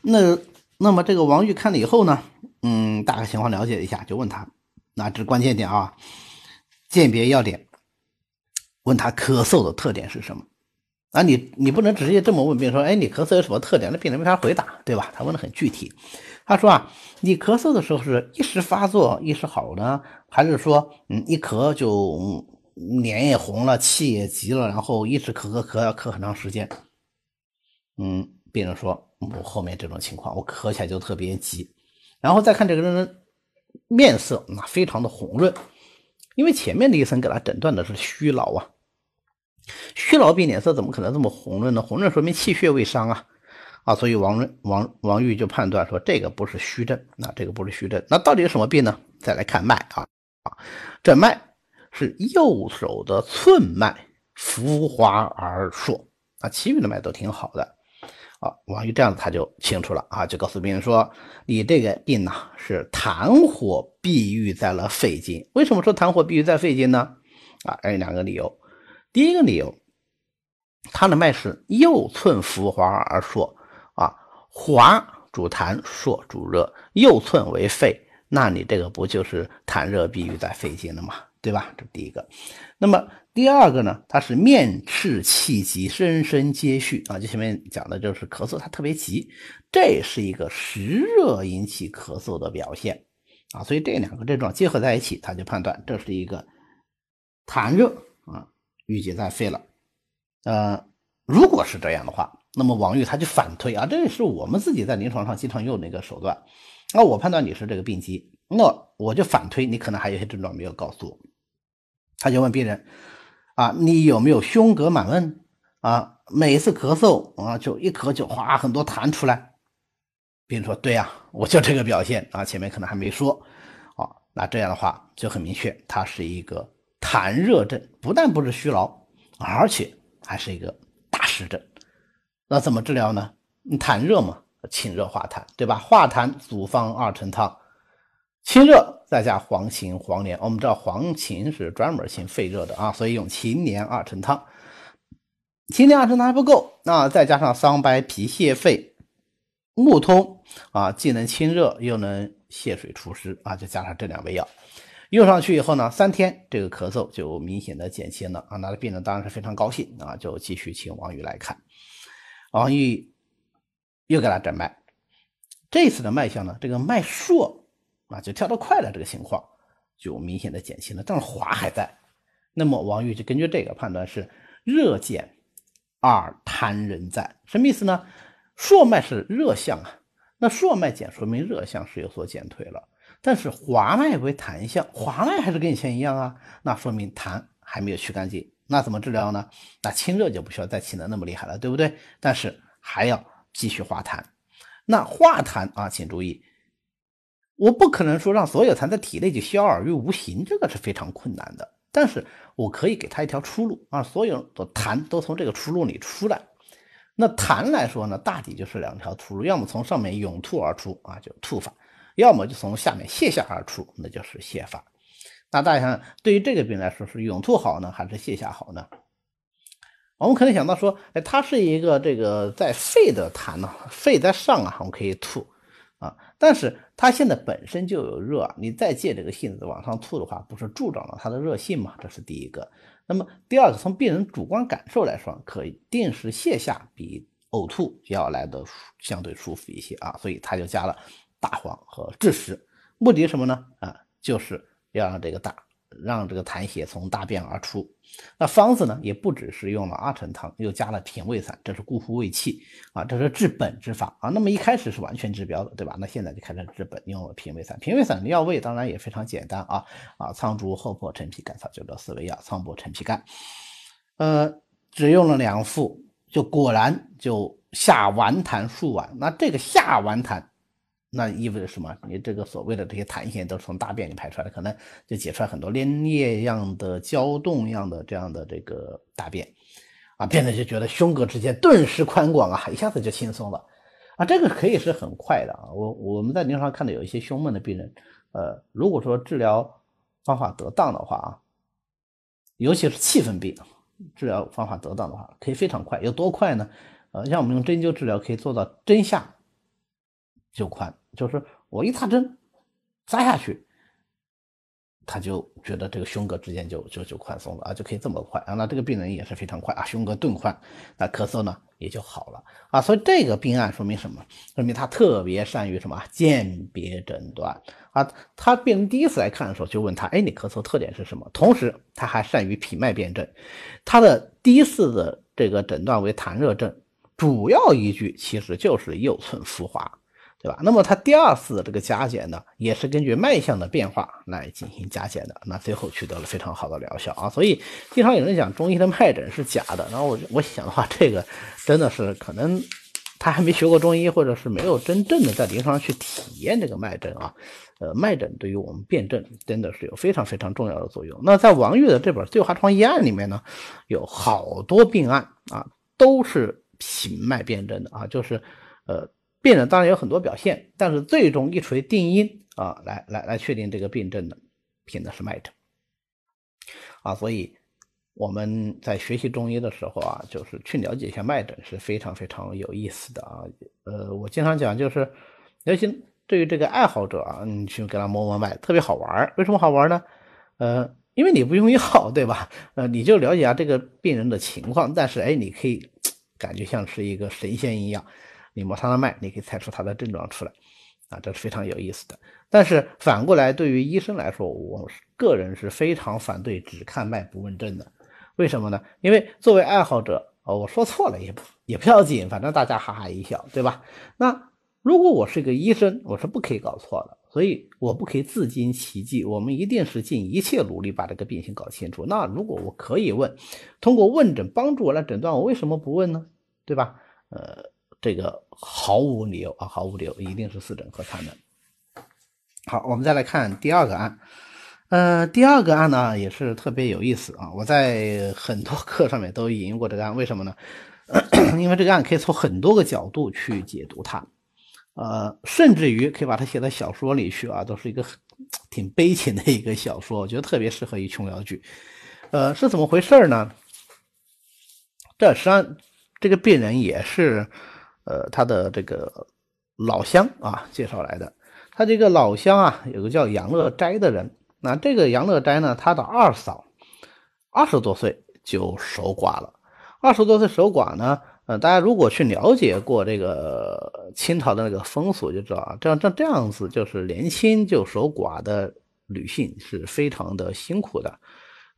[0.07, 0.37] 那
[0.77, 2.23] 那么这个王玉看了以后呢，
[2.61, 4.47] 嗯，大概情况了解一下，就问他，
[4.93, 5.97] 那这关键点啊，
[6.89, 7.67] 鉴别要点，
[8.83, 10.45] 问他咳嗽的特点是什么？
[11.11, 13.91] 啊，你你不能直接这么问病人说，哎，你咳嗽有什么特点？
[13.91, 15.11] 那病人没法回答，对吧？
[15.15, 15.91] 他问的很具体。
[16.45, 22.45] 他说啊，你咳嗽的时候是一时发作一时好呢，还是说，嗯，一咳就
[23.01, 26.69] 脸也红了，气也急了，然后一直咳咳咳，要咳很长时间？
[27.97, 31.73] 嗯，病人说，我后面这种情况，我咳起来就特别急，
[32.21, 33.15] 然后再看这个人的
[33.87, 35.51] 面色，那非常的红润，
[36.35, 38.69] 因为前面的医生给他诊断的是虚劳啊，
[39.95, 41.81] 虚劳病脸色怎么可能这么红润呢？
[41.81, 43.25] 红润说明气血未伤啊。
[43.85, 48.99] 啊，所以王王王玉就判断说这个不是虚症，那这个不是虚症，那到底是什么病呢？
[49.19, 50.01] 再来看脉啊
[50.41, 50.57] 啊，
[51.03, 51.39] 这脉
[51.91, 53.95] 是右手的寸脉，
[54.33, 56.03] 浮滑而硕
[56.39, 57.61] 啊，其余的脉都挺好的
[58.39, 58.51] 啊。
[58.65, 61.07] 王玉这样子他就清楚了啊，就告诉病人说，
[61.45, 65.47] 你这个病呢是痰火闭郁在了肺经。
[65.53, 67.17] 为什么说痰火闭郁在肺经呢？
[67.65, 68.51] 啊，有两个理由。
[69.13, 69.75] 第一个理由，
[70.91, 73.55] 他的脉是右寸浮滑而硕。
[74.57, 81.15] 滑主痰，硕主热，右寸为肺，那你这个不就是痰热闭郁在肺经了吗？
[81.41, 81.73] 对吧？
[81.77, 82.25] 这第一个。
[82.77, 87.19] 那么第二个呢，它是面赤气急，声声皆续啊。
[87.19, 89.29] 就前面讲的就是咳嗽，它特别急，
[89.73, 93.05] 这是一个实热引起咳嗽的表现
[93.51, 93.61] 啊。
[93.61, 96.47] 所以这两个症状结合在一起，他就判断这是一个
[97.45, 97.89] 痰热
[98.23, 98.47] 啊，
[98.85, 99.61] 郁结在肺了。
[100.45, 100.81] 呃，
[101.25, 106.37] 如果是这样的话，那么王玉他就反推啊，这也是我们自己在临床上经常用的一个手段。
[106.93, 108.63] 那我判断你是这个病机，那
[108.97, 111.17] 我就反推你可能还有一些症状没有告诉我。
[112.19, 112.85] 他就问病人
[113.55, 115.41] 啊，你有没有胸膈满闷
[115.81, 116.19] 啊？
[116.33, 119.53] 每次咳嗽啊，就一咳就哗很多痰出来。
[120.47, 123.31] 病人说对呀，我就这个表现啊，前面可能还没说。
[123.95, 126.69] 啊，那这样的话就很明确，它是一个
[127.01, 128.91] 痰热症，不但不是虚劳，
[129.39, 129.91] 而且。
[130.27, 130.75] 还是一个
[131.11, 131.61] 大湿症，
[132.47, 133.33] 那怎么治疗呢？
[133.79, 134.37] 痰热嘛，
[134.69, 135.77] 清热化痰，对吧？
[135.77, 137.57] 化痰组方二陈汤，
[138.43, 140.37] 清热再加黄芩、黄连。
[140.39, 144.45] 我们知道黄芩是专门清肺热的啊，所以用芩连二陈汤。
[145.69, 148.95] 芩连二陈汤还不够，那再加上桑白皮泻肺、
[149.73, 154.47] 木通啊，既能清热又能泻水除湿啊，就加上这两味药。
[155.09, 158.57] 用上去以后呢，三天这个咳嗽就明显的减轻了啊！
[158.57, 161.57] 那病人当然是非常高兴啊，就继续请王宇来看。
[162.55, 163.13] 王玉
[164.07, 164.77] 又给他诊脉，
[165.69, 167.67] 这次的脉象呢，这个脉数
[168.07, 169.43] 啊就跳得快了，这个情况
[169.97, 171.93] 就明显的减轻了，但是滑还在。
[172.53, 174.29] 那么王玉就根据这个判断是
[174.63, 175.35] 热减
[175.99, 178.05] 而痰仍在，什么意思呢？
[178.55, 179.91] 数脉是热象啊，
[180.37, 182.87] 那数脉减说明热象是有所减退了。
[183.21, 188.49] 但是滑脉为痰象，滑脉还是跟以前一样啊，那说明痰还没有去干净。
[188.67, 189.47] 那怎么治疗呢？
[189.81, 191.97] 那清热就不需要再清的那么厉害了，对不对？
[192.19, 193.23] 但是还要
[193.53, 194.21] 继续化痰。
[194.85, 196.43] 那化痰啊，请注意，
[197.55, 201.73] 我不可能说让所有痰在体内就消而于无形，这个是非常困难的。
[201.91, 202.25] 但是
[202.55, 206.41] 我可以给他一条出路啊，所有的痰都从这个出路里出来。
[207.15, 211.73] 那痰来说呢，大抵就是两条出路，要么从上面涌吐而出啊，就吐法。
[212.15, 214.83] 要么就从下面泻下而出，那就是泻法。
[215.55, 218.85] 那大家想想，对于这个病来说，是涌吐好呢，还是泻下好呢？
[220.17, 225.47] 我们可能想到说，哎，它是一个这个在肺的痰呢，肺在上啊，我们可以吐
[225.97, 226.13] 啊。
[226.37, 231.95] 但是它现在本身就有热，你再借这个性子往上吐的话，不是助长了它的热性吗？
[232.01, 232.69] 这是第一个。
[233.07, 238.61] 那么第二个，从病人主观感受来说，可以定是泻下比呕吐要来的
[238.99, 240.93] 相对舒服一些啊，所以他就加了。
[241.39, 242.59] 大黄和枳实，
[242.97, 243.65] 目的什么呢？
[243.79, 244.61] 啊，就是
[244.99, 245.55] 要让这个大，
[246.03, 247.87] 让这个痰血从大便而出。
[248.37, 252.61] 那方子呢，也不只是用了二陈汤，又加了平胃散，这是固护胃气
[252.93, 254.29] 啊，这是治本之法啊。
[254.29, 255.97] 那么一开始是完全治标的，对吧？
[255.99, 257.77] 那现在就开始治本，用了平胃散。
[257.79, 259.83] 平胃散的药味当然也非常简单啊
[260.17, 263.21] 啊，苍术、厚朴、陈皮、甘草就这四味药，苍柏、陈皮、甘，
[264.17, 264.49] 呃，
[264.91, 269.13] 只用了两副，就果然就下完痰数碗。
[269.19, 270.41] 那这个下完痰。
[271.15, 271.95] 那意味着什么？
[272.07, 274.75] 你这个所谓的这些痰腺都是从大便里排出来的，可能
[275.07, 279.47] 就解出来很多粘液样的、胶冻样的这样的这个大便，
[280.17, 283.65] 啊，病人就觉得胸膈之间顿时宽广啊，一下子就轻松了，
[284.17, 285.71] 啊，这个可以是很快的啊。
[285.73, 287.93] 我我们在临床看到有一些胸闷的病人，
[288.33, 289.81] 呃，如果说治疗
[290.25, 291.39] 方法得当的话啊，
[292.57, 293.55] 尤其是气分病，
[294.15, 296.01] 治疗方法得当的话，可以非常快。
[296.01, 296.69] 有多快呢？
[297.11, 299.35] 呃，像我们用针灸治疗，可以做到针下
[300.51, 300.93] 就宽。
[301.15, 302.37] 就是我一扎针
[303.07, 303.65] 扎下去，
[305.05, 308.53] 他就觉得这个胸膈之间就就就宽松了啊，就可以这么快啊。
[308.53, 310.59] 那这个病人也是非常快啊，胸膈顿宽，
[310.97, 312.81] 那咳嗽呢也就好了啊。
[312.81, 314.25] 所以这个病案说明什么？
[314.55, 317.55] 说明他特别善于什么鉴别诊断
[317.91, 318.11] 啊。
[318.35, 321.29] 他病人第一次来看的时候就问他，哎，你咳嗽特点是什么？
[321.31, 323.27] 同时他还善于脾脉辨证。
[323.83, 326.75] 他的第一次的这个诊断为痰热症，
[327.15, 329.99] 主要依据其实就是右寸浮滑。
[330.45, 330.59] 对吧？
[330.61, 337.27] 那么他第二次这个加减呢，也是根据脉象的变化来进行加减的，那最后取得了非常好的疗效啊。
[337.27, 341.25] 所以经常有人讲中医的脉诊是假的，然后我我想的话，这个
[341.65, 342.61] 真的是可能
[343.17, 347.33] 他还没学过中医，或者是没有真正的在临床上去体验这个脉诊啊。
[347.79, 351.19] 呃，脉诊对于我们辨证真的是有非常非常重要的作用。
[351.23, 353.41] 那在王玉的这本《醉花疮医案》里面呢，
[353.87, 355.65] 有好多病案啊，
[355.97, 358.39] 都是品脉辨证的啊，就是
[358.85, 359.09] 呃。
[359.45, 364.35] 病人当然有很多表现，但是最终一锤定音啊，来来来确定这个病症的，
[364.85, 365.53] 凭的是脉诊
[367.03, 367.13] 啊。
[367.13, 367.55] 所以
[368.15, 373.43] 我们在学习中医的时候啊，就是去了解一下脉诊是非常非常有意思的啊。
[373.83, 375.07] 呃，我经常讲，就是
[375.65, 380.01] 尤其对于这个爱好者啊，你去给他摸摸脉，特别好玩为什么好玩呢？
[380.57, 382.49] 呃，因为你不用药，对吧？
[382.73, 385.87] 呃，你就了解下这个病人的情况，但是哎，你可以
[386.39, 388.03] 感觉像是一个神仙一样，
[388.55, 390.51] 你摸他的脉，你可以猜出他的症状出来，
[391.09, 392.17] 啊，这是非常有意思的。
[392.49, 397.91] 但是反过来，对于医生来说，我个人是非常反对只看脉不问症的。
[398.37, 398.81] 为什么呢？
[399.01, 403.83] 因为作为爱好者，哦，我说错了也不也不要紧，反正大家哈哈一笑，对吧？
[404.17, 404.49] 那
[404.81, 407.17] 如果我是个医生，我是不可以搞错的。
[407.29, 412.05] 所以我不可以自惊奇迹，我们一定是尽一切努力把这个病情搞清楚。
[412.05, 413.35] 那如果我可以问，
[413.81, 416.25] 通过问诊帮助我来诊断，我为什么不问呢？
[416.63, 416.95] 对吧？
[417.27, 417.61] 呃，
[418.05, 421.35] 这个毫无理由啊，毫无理由，一定是四诊合参的。
[422.67, 424.19] 好，我们再来看第二个案。
[424.89, 430.55] 呃，第二个案呢也是特别有意思啊，我在很多课上面都引用过这个案，为什么呢？
[431.57, 434.23] 因为这个案可以从很多个角度去解读它。
[434.93, 438.05] 呃，甚至于可以把它写到小说里去啊，都是一个
[438.69, 441.59] 挺悲情的一个小说，我觉得特别适合于琼瑶剧。
[442.29, 443.51] 呃，是怎么回事呢？
[445.17, 445.75] 这实际上
[446.19, 447.49] 这个病人也是
[448.05, 449.27] 呃他的这个
[449.75, 451.33] 老乡啊介绍来的。
[451.71, 454.37] 他这个老乡啊，有个叫杨乐斋的人。
[454.61, 456.65] 那这个杨乐斋呢，他的二嫂
[457.51, 459.53] 二十多岁就守寡了。
[459.99, 461.19] 二十多岁守寡呢？
[461.47, 468.73] 呃，大家如果去了解过这个清朝的那个风俗，就知道啊，这样这这样子就是年轻就守寡的
[469.05, 471.19] 女性是非常的辛苦的，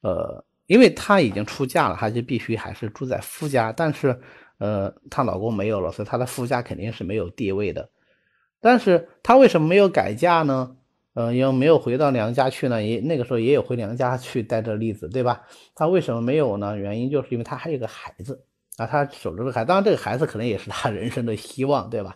[0.02, 4.20] 呃，因为她已经出嫁了，她就必须还是住在夫家，但是
[4.60, 7.90] 呃，她老公没有了，所以她的夫家肯定是没有地位的。
[8.62, 10.76] 但是她为什么没有改嫁呢？
[11.14, 12.84] 呃，又没有回到娘家去呢？
[12.84, 15.42] 也那个时候也有回娘家去带着例子，对吧？
[15.74, 16.78] 她为什么没有呢？
[16.78, 18.44] 原因就是因为她还有个孩子。
[18.78, 22.16] 啊，她守着这个孩，当然这个孩子可能也是她 人生的希望，对吧？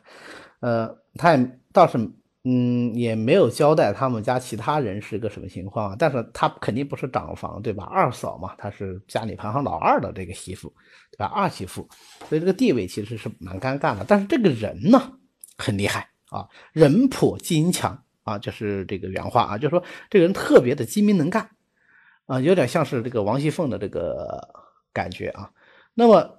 [0.59, 1.97] 呃，她也倒是，
[2.43, 7.83] 嗯，也没有交代他们家其他人是个什么情况，但是他肯定不是长房，对吧？
[7.83, 10.73] 二嫂嘛，她是家里排行老二的这个媳妇，
[11.11, 11.25] 对吧？
[11.27, 11.87] 二媳妇，
[12.27, 14.03] 所以这个地位其实是蛮尴尬的。
[14.07, 15.11] 但是这个人呢，
[15.57, 21.47] 很厉害啊，人颇精强啊，就是这个原话啊，就是说这个人特别的精明能干
[22.25, 24.39] 啊，有点像是这个王熙凤的这个
[24.91, 25.51] 感觉啊。
[25.93, 26.37] 那么。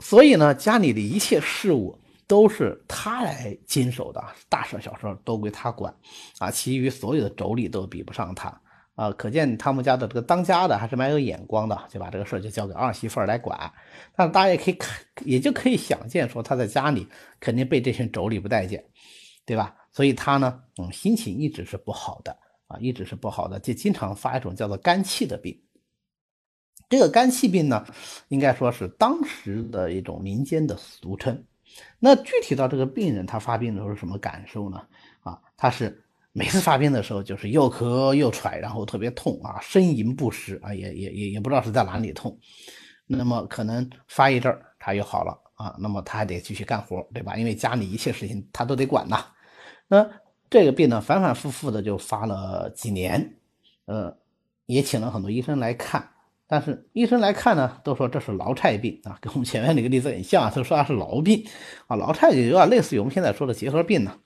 [0.00, 5.92] 所以呢，家里的一切事务都是他来经手的，大事小事都归他管，
[6.38, 8.60] 啊，其余所有的妯娌都比不上他，
[8.96, 13.72] 啊，可见他们家的这个当家的还是蛮有眼光的，就把这个事就交给二媳妇来管。
[14.14, 17.08] 但大家也可以看，也就可以想见，说他在家里
[17.40, 18.84] 肯定被这群妯娌不待见，
[19.46, 19.74] 对吧？
[19.90, 22.36] 所以他呢，嗯，心情一直是不好的，
[22.66, 25.58] 啊，一直是不好的，就经常发一种叫做肝气的病。
[26.90, 27.86] 这个肝气病呢，
[28.28, 31.42] 应该说是当时的一种民间的俗称。
[31.98, 34.80] 那具体到这个病人，他发病的时候是什么感受呢？
[35.22, 42.38] 啊，他是每次发病的时候就是又咳又喘，然后特别痛啊，呻吟不时啊，也也也也不知道是在哪里痛。
[43.06, 47.36] 那么可能发一阵儿他又好了啊，那么他还得继续干活，对吧？
[47.36, 49.24] 因为家里一切事情他都得管呐。
[49.88, 50.08] 那
[50.50, 53.36] 这个病呢，反反复复的就发了几年，
[53.86, 54.16] 呃，
[54.66, 56.08] 也请了很多医生来看。
[56.50, 61.46] 但是医生来看呢，都说这是劳差病啊，跟我们前面那个例子很像，都说它是劳病
[61.86, 64.18] 啊，劳差就有点类似于我们现在说的结核病呢。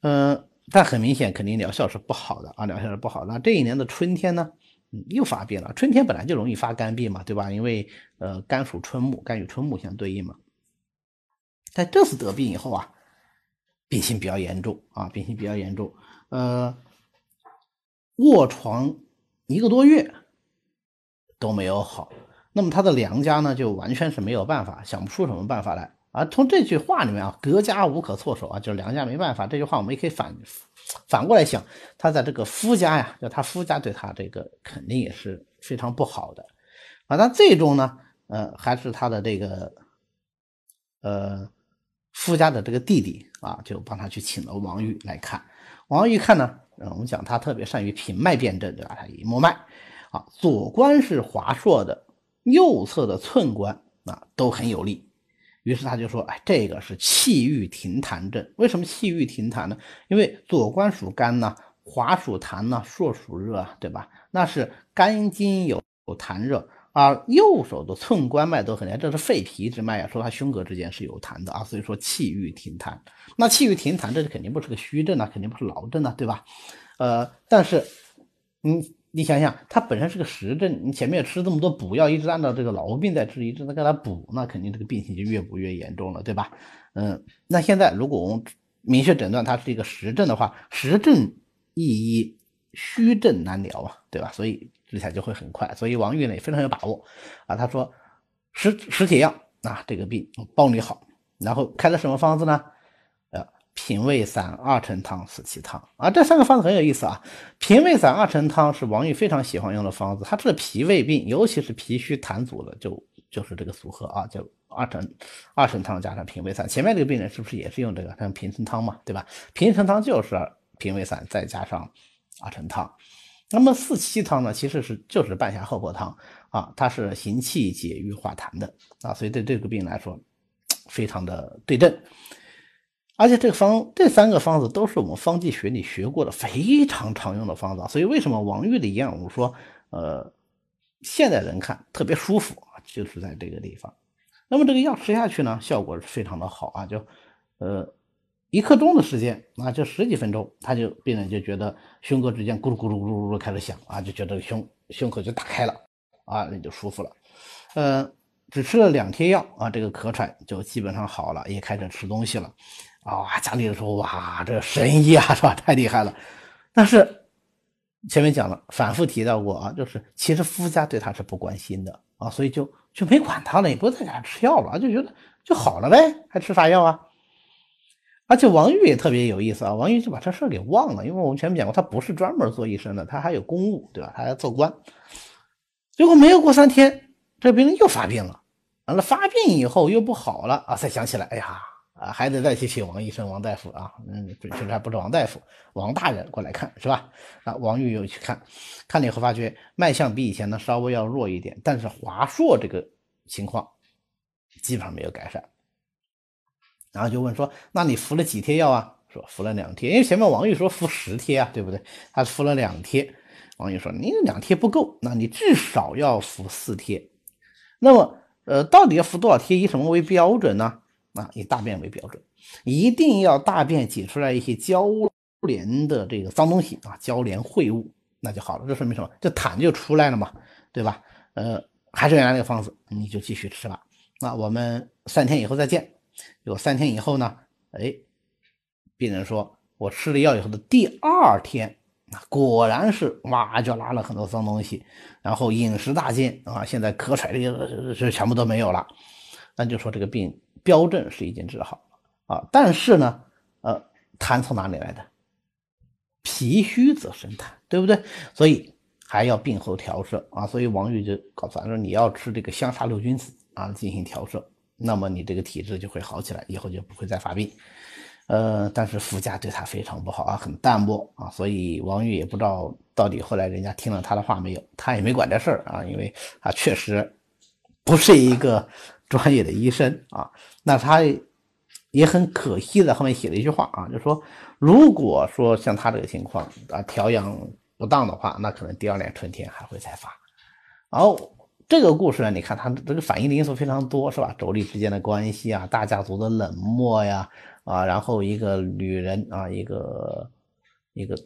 [0.00, 3.24] 嗯，但很明显，肯定疗效是不好的啊，疗效是不好。
[3.24, 4.50] 那这一年的春天呢，
[4.90, 5.72] 嗯，又发病了。
[5.74, 7.48] 春天本来就容易发肝病嘛，对吧？
[7.52, 10.34] 因为呃，肝属春木，肝与春木相对应嘛。
[11.72, 12.92] 但这次得病以后啊，
[13.86, 15.94] 病情比较严重啊，病情比较严重，
[16.30, 16.76] 呃，
[18.16, 18.96] 卧床
[19.46, 20.12] 一个多月。
[21.38, 22.10] 都没有好，
[22.52, 26.24] 那么他的娘家呢，就完全是没有办法，想不出什么办法来啊。
[26.24, 29.46] 从这句话里面啊，“隔家无可措手”啊，就是娘家没办法。
[29.46, 30.34] 这句话我们也可以反
[31.08, 31.62] 反过来想，
[31.98, 36.46] 他在这个夫家呀，就他夫家对他这个肯定也是非常不好的
[37.08, 37.16] 啊。
[37.16, 39.70] 但最终呢，呃，还是他的这个
[41.02, 41.46] 呃
[42.12, 45.44] 夫家的这个弟弟啊，就帮他去请了王玉来看。
[45.88, 48.96] 王玉看呢，我们讲他特别善于品脉辨证，对吧？
[48.98, 49.54] 他一摸脉。
[50.16, 52.06] 啊，左关是华硕的，
[52.44, 55.06] 右侧的寸关啊都很有力。
[55.62, 58.48] 于是他就说：“哎，这个是气郁停痰症。
[58.56, 59.76] 为什么气郁停痰呢？
[60.08, 64.08] 因为左关属肝呢，华属痰呢，硕属热啊，对吧？
[64.30, 65.82] 那是肝经有
[66.16, 72.96] 痰热，而右手的寸关脉都很厉这是肺脾之脉啊，说他胸膈之间是有痰的啊，所以说气郁停痰。
[73.36, 76.44] 那气郁停痰，这肯定不是个虚症啊，肯定不是劳症啊，对吧？
[76.98, 77.84] 呃，但是，
[78.62, 78.80] 嗯。
[79.16, 86.50] 你想想，他本身是个实症，你前面吃这么多补药，一直按照这个痨病在治，一直在给他补，那肯定这个病情就越补越严重了，对吧？
[86.92, 88.44] 嗯，那现在如果我们
[88.82, 91.32] 明确诊断它是一个实症的话，实症
[91.72, 92.36] 一医
[92.74, 94.30] 虚症难疗啊，对吧？
[94.34, 95.74] 所以治起来就会很快。
[95.74, 97.02] 所以王玉呢也非常有把握
[97.46, 97.90] 啊，他说
[98.52, 101.00] 食食铁药啊，这个病包你好，
[101.38, 102.62] 然后开的什么方子呢？
[103.76, 107.22] 平胃散二陈汤、四气汤啊，这三个方子很有意思啊。
[107.58, 113.00] 平胃散二陈汤是王玉非常喜欢用的方子，他治脾胃病，尤其是脾虚痰阻的，就
[113.30, 115.14] 就是这个组合啊，就二陈
[115.54, 116.66] 二陈汤加上平胃散。
[116.66, 118.08] 前面这个病人是不是也是用这个？
[118.18, 119.24] 他用平陈汤嘛，对吧？
[119.52, 120.36] 平陈汤就是
[120.78, 121.88] 平胃散再加上。
[122.40, 122.92] 二陈汤，
[123.50, 124.52] 那么四气汤呢？
[124.52, 126.14] 其实是就是半夏厚朴汤
[126.50, 130.20] 啊，它是行气解郁化痰的啊，所以对这个病来说
[130.90, 131.98] 非常的对症。
[133.16, 139.52] 而且这个方这三个方子都是我们方剂学里学过的非常常用的方子，所以为什么王玉的营养物说
[139.90, 140.32] 呃
[141.00, 143.92] 现代人看特别舒服啊，就是在这个地方。
[144.48, 147.04] 那么这个药吃下去呢，效果是非常的好啊，就
[147.58, 147.92] 呃。
[148.50, 155.74] 一刻钟的时间啊，就十几分钟，他就病人就觉得胸膈之间咕噜咕噜咕噜咕噜开始响啊，就觉得胸胸口就打开了
[156.24, 157.10] 啊，那就舒服了。
[157.74, 158.08] 呃，
[158.48, 162.50] 只吃了两天药啊，这个咳喘就基本上好了，也开始吃东西了
[163.06, 163.38] 啊。
[163.40, 165.54] 家里人说哇，这神医啊，是吧？
[165.54, 166.14] 太厉害了。
[166.72, 167.08] 但是
[168.08, 175.12] 前面讲了，反复提到过啊，就是其实夫家对他是不关心的啊，所以就就没管他了，也不在家吃药了，就觉得
[175.44, 177.00] 就好了呗，还吃啥药啊？
[178.28, 184.12] 而且王玉也特别有意思啊，王玉就把这事儿给忘了，因为我们前面讲过，他不是专门做医生的，他还有公务，对吧？
[184.16, 184.72] 他还做官。
[185.92, 188.40] 结果没有过三天，这病人又发病了，
[188.86, 191.60] 完了发病以后又不好了啊，才想起来，哎呀，
[191.98, 195.40] 啊，还得再去请王医生、王大夫啊，嗯，其实还不是王大夫，
[195.72, 197.08] 王大人过来看是吧？
[197.44, 198.40] 啊，王玉又去看，
[198.86, 202.86] 看了以后发觉脉象比以前呢稍微要弱一点，但是华硕这个
[203.26, 203.66] 情况
[204.62, 205.42] 基本上没有改善。
[206.92, 211.82] 然后就问说：“那你服了几贴药啊？”说服了两贴，因为前面王玉说服十贴啊，对不对？
[212.12, 213.14] 他服了两贴。
[213.56, 217.10] 王玉说：“你两贴不够，那你至少要服四贴。
[217.78, 219.56] 那么，呃，到底要服多少贴？
[219.56, 220.80] 以什么为标准呢？
[221.16, 222.22] 啊，以大便为标准，
[222.64, 224.86] 一定要大便解出来一些交
[225.40, 227.90] 联的这个脏东西啊，交联秽物，
[228.20, 228.64] 那就好了。
[228.68, 229.10] 这说明什么？
[229.20, 230.32] 这痰就出来了嘛，
[230.72, 231.02] 对吧？
[231.34, 231.62] 呃，
[231.92, 233.82] 还是原来那个方子，你就继续吃吧。
[234.20, 235.92] 那我们三天以后再见。”
[236.44, 237.36] 有三天以后呢，
[237.72, 237.94] 哎，
[238.96, 241.76] 病人说，我吃了药以后的第二天，
[242.30, 244.82] 果然是哇，就拉了很多脏东西，
[245.20, 248.86] 然后饮食大进啊，现在咳喘这些是全部都没有了，
[249.54, 250.34] 那就说这个病
[250.66, 251.80] 标证是已经治好
[252.26, 252.44] 啊。
[252.50, 253.22] 但是呢，
[253.60, 253.80] 呃，
[254.18, 255.00] 痰从哪里来的？
[256.22, 258.02] 脾虚则生痰，对不对？
[258.34, 258.74] 所以
[259.06, 260.44] 还要病后调摄啊。
[260.44, 264.44] 所以王玉就告诉他说，你要吃这个香砂六君子啊，进行调摄。
[264.76, 267.48] 那么你这个体质就会好起来，以后就不会再发病。
[268.26, 277.08] 呃，但是夫家对他非常不好啊，很淡漠啊，所以王玉也不知道到底后来人家听了他的话没有，他也没管这事儿啊，因为他确实
[277.84, 278.68] 不是一个
[279.08, 280.30] 专业的医生啊。
[280.62, 281.00] 那他
[281.90, 284.22] 也很可惜的后面写了一句话啊，就说
[284.58, 287.36] 如果说像他这个情况啊调养
[287.76, 290.10] 不当的话，那可能第二年春天还会再发。
[290.90, 291.32] 然后。
[291.68, 294.32] 这个故事呢，你看它这个反映的因素非常多，是吧？
[294.38, 297.28] 妯娌之间的关系啊，大家族的冷漠呀，
[297.64, 300.30] 啊，然后一个女人啊，一个
[300.92, 301.18] 一个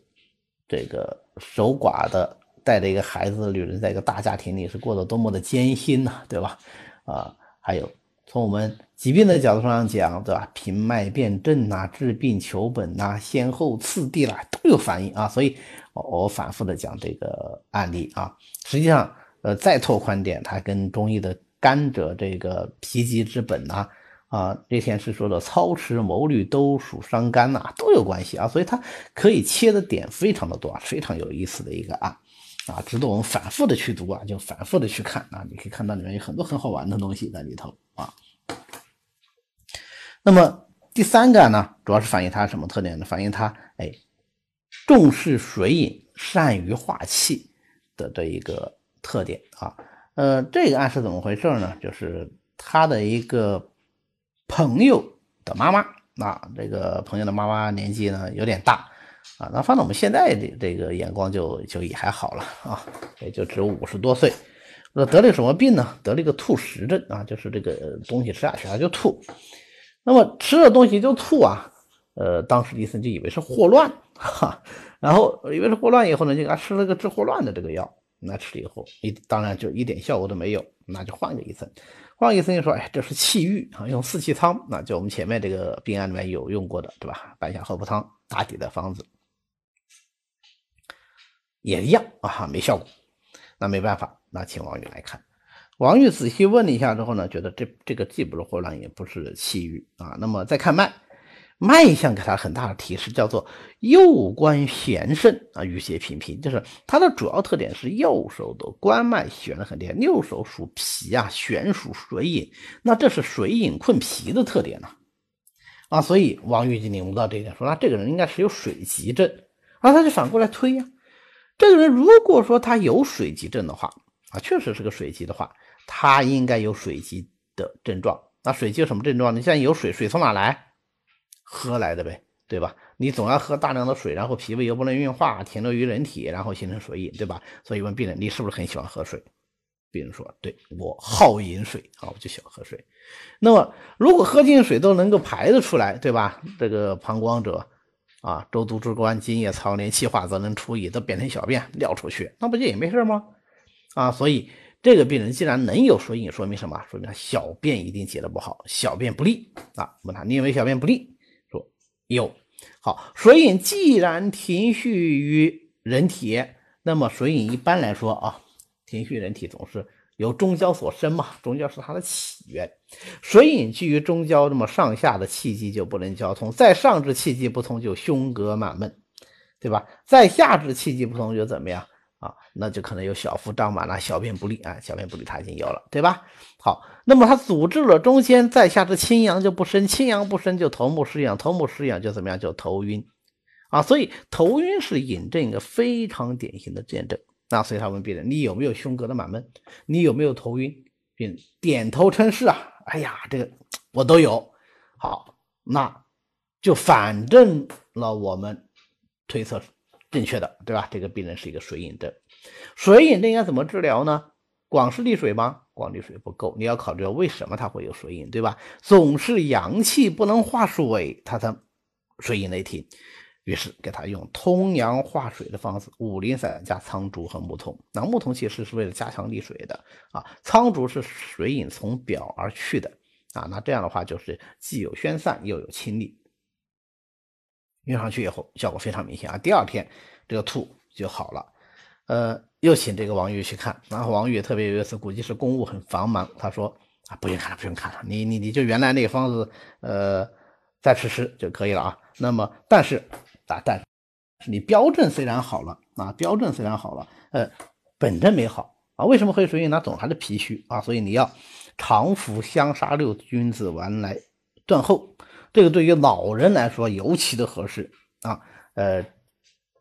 [0.67, 6.57] 这个守寡的带着一个孩子的女人，在一个大家庭里是过得多么的艰辛呐，对吧？
[7.05, 7.37] 啊，
[7.71, 7.89] 还有
[8.27, 10.51] 从我们疾病的角度上讲，对吧？
[10.55, 15.29] 平脉辨证呐，治病求本呐，先后次第啦，都有反应啊。
[15.29, 15.57] 所以，
[15.93, 18.35] 我我反复的讲这个案例啊，
[18.67, 19.09] 实际上。
[19.43, 23.89] 呃，再拓宽点，它跟中医的甘蔗这个脾疾之本呐，
[24.29, 28.79] 啊，那天是说的操持谋虑都属伤肝呐，都有关系啊，所以它
[29.15, 32.15] 可以切的点非常的多啊，非常有意思的一个案
[32.67, 38.13] 啊，值得我们反复的去读啊，就反复的去看啊，你可以看到里面有很多很好玩的东西在里头啊。
[40.23, 43.05] 那么第三个呢，主要是反映它什么特点呢？
[43.05, 43.93] 反映它哎
[44.87, 47.51] 重视水饮，善于化气
[47.97, 48.77] 的这一个。
[49.03, 49.75] 特点啊，
[50.15, 51.75] 呃，这个案是怎么回事呢？
[51.81, 53.71] 就是他的一个
[54.47, 55.03] 朋友
[55.43, 55.81] 的妈妈，
[56.23, 58.87] 啊，这个朋友的妈妈年纪呢有点大
[59.41, 62.85] 啊，那放到我们现在的这个眼光就就也还好了啊，
[63.21, 64.31] 也就只有五十多岁，
[64.93, 65.97] 那得了什么病呢？
[66.03, 69.19] 得了一个吐食症啊，就是这个东西吃下去他就吐，
[70.05, 71.73] 那么吃了东西就吐啊，
[72.17, 74.63] 呃，当时医生就以为是霍乱哈，
[75.01, 77.91] 然后以为是霍乱以后呢，就给他吃了个治霍乱的这个药。
[78.23, 81.67] 那吃了以后，一当然就一点效果都没有，那就换个医生，
[82.19, 87.35] 换个医生就说：“哎，这是气郁啊，用四气汤。”那就我们前面这个病案里面有用过的，对吧？
[87.39, 89.03] 半夏厚朴汤打底的方子。
[91.63, 92.87] 也一样啊，没效果。
[93.59, 95.23] 那没办法，那请王玉来看。
[95.79, 100.17] 王玉仔细问了一下之后呢，觉得这这个既不是霍乱，也不是气郁啊。
[100.21, 100.93] 那么再看脉，
[101.57, 103.47] 脉象给他很大的提示，叫做
[103.81, 109.95] 右关弦肾啊，淤血频频，就是它的主要特点是右手的关脉弦的很厉害。
[109.95, 112.51] 右手属脾啊，弦属水饮，
[112.83, 114.89] 那这是水饮困脾的特点呢
[115.89, 116.03] 啊。
[116.03, 119.31] 所以王玉就领悟到这一点，说那这个人应该是有水急症
[119.81, 119.93] 啊。
[119.93, 120.85] 他就反过来推呀，
[121.61, 123.89] 这个人如果说他有水急症的话
[124.31, 125.55] 啊，确实是个水急的话。
[125.93, 129.35] 他应该有水积的症状，那水积有什么症状？
[129.35, 130.67] 你像有水，水从哪来？
[131.43, 132.77] 喝来的呗，对吧？
[132.97, 137.43] 你总要喝大量的水，然后脾胃又不能运化，停留于人体，然后形成水饮，对吧？
[137.65, 139.21] 所以问病人，你是不是很喜欢喝水？
[139.91, 142.85] 病人说，对我好饮水啊，我就喜欢喝水。
[143.41, 146.41] 那么如果喝进水都能够排得出来，对吧？
[146.57, 147.69] 这个膀胱者
[148.21, 153.25] 啊，周都之官，津液藏连，气化则能出矣，都变成小便尿出去，那不就也没事吗？
[153.95, 154.49] 啊，所以。
[154.83, 156.83] 这个病人既然能有水饮，说明什么？
[156.91, 159.95] 说明他小便一定解的不好，小便不利啊。
[160.05, 161.19] 问他，你有没有小便不利？
[161.51, 161.71] 说
[162.07, 162.35] 有。
[162.81, 166.43] 好，水饮既然停蓄于人体，
[166.83, 168.41] 那么水饮一般来说啊，
[168.87, 169.87] 停蓄人体总是
[170.21, 172.71] 由中焦所生嘛，中焦是它的起源。
[173.23, 178.95] 水饮居于中焦，那么上下的气机就不能交通，在上至气机不通，就胸膈满闷，
[179.59, 179.83] 对吧？
[180.05, 181.83] 在下至气机不通，就怎么样？
[182.19, 186.23] 啊，那就可能有小腹胀满了，小便不利啊，小便不利他已经有了，对吧？
[186.59, 192.39] 好，那么他阻滞了中间，在下之清阳就不生，清阳不生就头目失养，头目失养就怎么样？
[192.39, 193.03] 就头晕
[193.71, 197.19] 啊，所以头晕是饮证一个非常典型的见证。
[197.51, 199.53] 那所以他问病人，你有没有胸膈的满闷？
[199.85, 200.73] 你有没有头晕？
[201.15, 203.51] 病人点头称是啊，哎呀，这个
[203.93, 204.55] 我都有。
[204.97, 206.05] 好，那
[206.63, 208.69] 就反证了我们
[209.27, 209.61] 推测。
[210.11, 210.89] 正确的，对吧？
[210.91, 212.13] 这个病人是一个水饮症，
[212.75, 214.33] 水饮症应该怎么治疗呢？
[214.69, 215.63] 光是利水吗？
[215.73, 218.59] 光利水不够，你要考虑到为什么他会有水饮，对吧？
[218.81, 221.57] 总是阳气不能化水，他才
[222.19, 222.85] 水饮雷停。
[223.45, 227.79] 于是给他用通阳化水的方子，五苓散加苍术和木桐。
[227.93, 232.91] 那木桐其实是为了加强利水的啊，苍术是水饮从表而去的
[233.33, 233.47] 啊。
[233.51, 236.17] 那这样的话就是既有宣散又有清利。
[237.85, 239.39] 用上去以后，效果非常明显啊！
[239.39, 239.89] 第二天
[240.29, 241.45] 这个吐就好了。
[242.07, 246.69] 呃，又请这个王玉去看，然后王玉特别有意思，估计是公务很繁忙，他说
[247.09, 250.29] 啊，不用看了，不用看了，你你你就原来那个方子，呃，
[250.83, 251.99] 再吃吃就可以了啊。
[252.19, 253.03] 那么，但是
[253.53, 257.51] 啊，但是你标证虽然好了啊，标证虽然好了，呃，
[257.99, 259.05] 本证没好啊。
[259.05, 259.81] 为什么会水饮呢？
[259.85, 261.31] 总还是脾虚啊，所以你要
[261.77, 264.17] 常服香砂六君子丸来
[264.67, 265.17] 断后。
[265.53, 267.91] 这个对于老人来说尤其的合适
[268.23, 268.41] 啊，
[268.75, 269.05] 呃，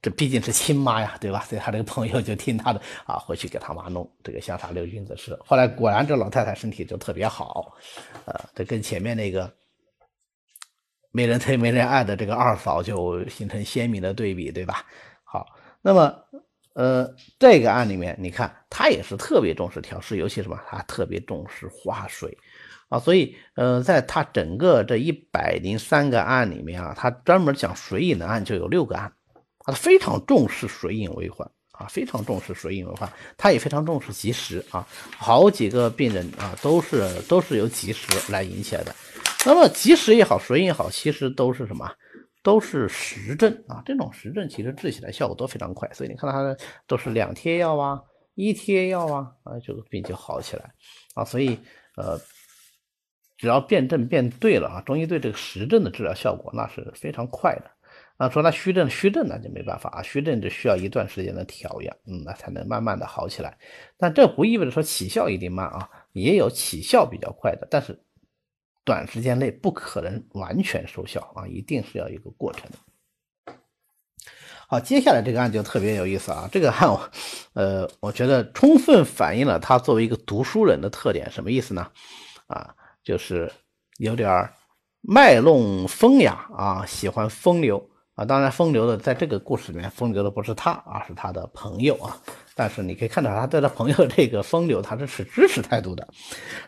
[0.01, 1.41] 这毕竟是亲妈呀，对吧？
[1.41, 5.37] 所以他这个朋友就听他的啊，回去给他妈弄这个香砂六君子吃。
[5.45, 7.71] 后来果然这老太太身体就特别好，
[8.25, 9.53] 呃，这跟前面那个
[11.11, 14.85] 没人推没人爱的这个二嫂就形成鲜明的对比，对吧？
[15.23, 15.45] 好，
[15.81, 16.15] 那么
[16.73, 22.37] 呃，这个案里面你看他也是特别重视调湿，尤其什么，他特别重视化水。
[22.89, 29.13] 啊，所以，呃，在他整个这一百零三个案里面啊，他专门讲水饮的案就有六个案，
[29.59, 33.07] 他非常重视水饮为患啊，非常重视水饮为患，
[33.37, 38.95] 他也非常重视积食啊，好几个病人啊都是都是由积食来引起来的。
[39.45, 41.89] 那么积食也好，水饮也好，其实都是什么？
[42.43, 48.01] 都是实症啊，这种实症其实治起来效果都非常快，所以你看到他都是两贴药啊，
[48.35, 50.71] 一贴药啊，啊，这个病就好起来
[51.15, 51.57] 啊，所以
[51.95, 52.19] 呃。
[53.41, 57.71] 只要辨证辨对了啊，中医对这个实症的治疗效果那是非常快的
[58.17, 58.29] 啊。
[58.29, 63.57] 说他虚症，虚症那就没办法啊，虚症就需要一段时间的调养，嗯，那才能慢慢的好起来。
[63.97, 67.97] 但这不意味着说起效一定慢啊，也有起效比较快的，但是
[68.89, 72.67] 短时间内不可能完全收效啊，一定是要一个过程。
[74.67, 76.89] 好，接下来这个案就特别有意思啊，这个案，
[77.53, 81.91] 呃，我觉得充分反映了他作为一个读书人的特点，什么意思呢？
[82.47, 82.75] 啊。
[83.01, 83.51] 就是
[83.97, 84.47] 有点
[85.01, 88.25] 卖弄风雅啊，喜欢风流啊。
[88.25, 92.21] 当然，风流的在这个故事里面，风流的不是他，而是他的朋友啊。
[92.59, 96.05] 但是你可以看到，他对他朋友这个风流，他是持支持态度的。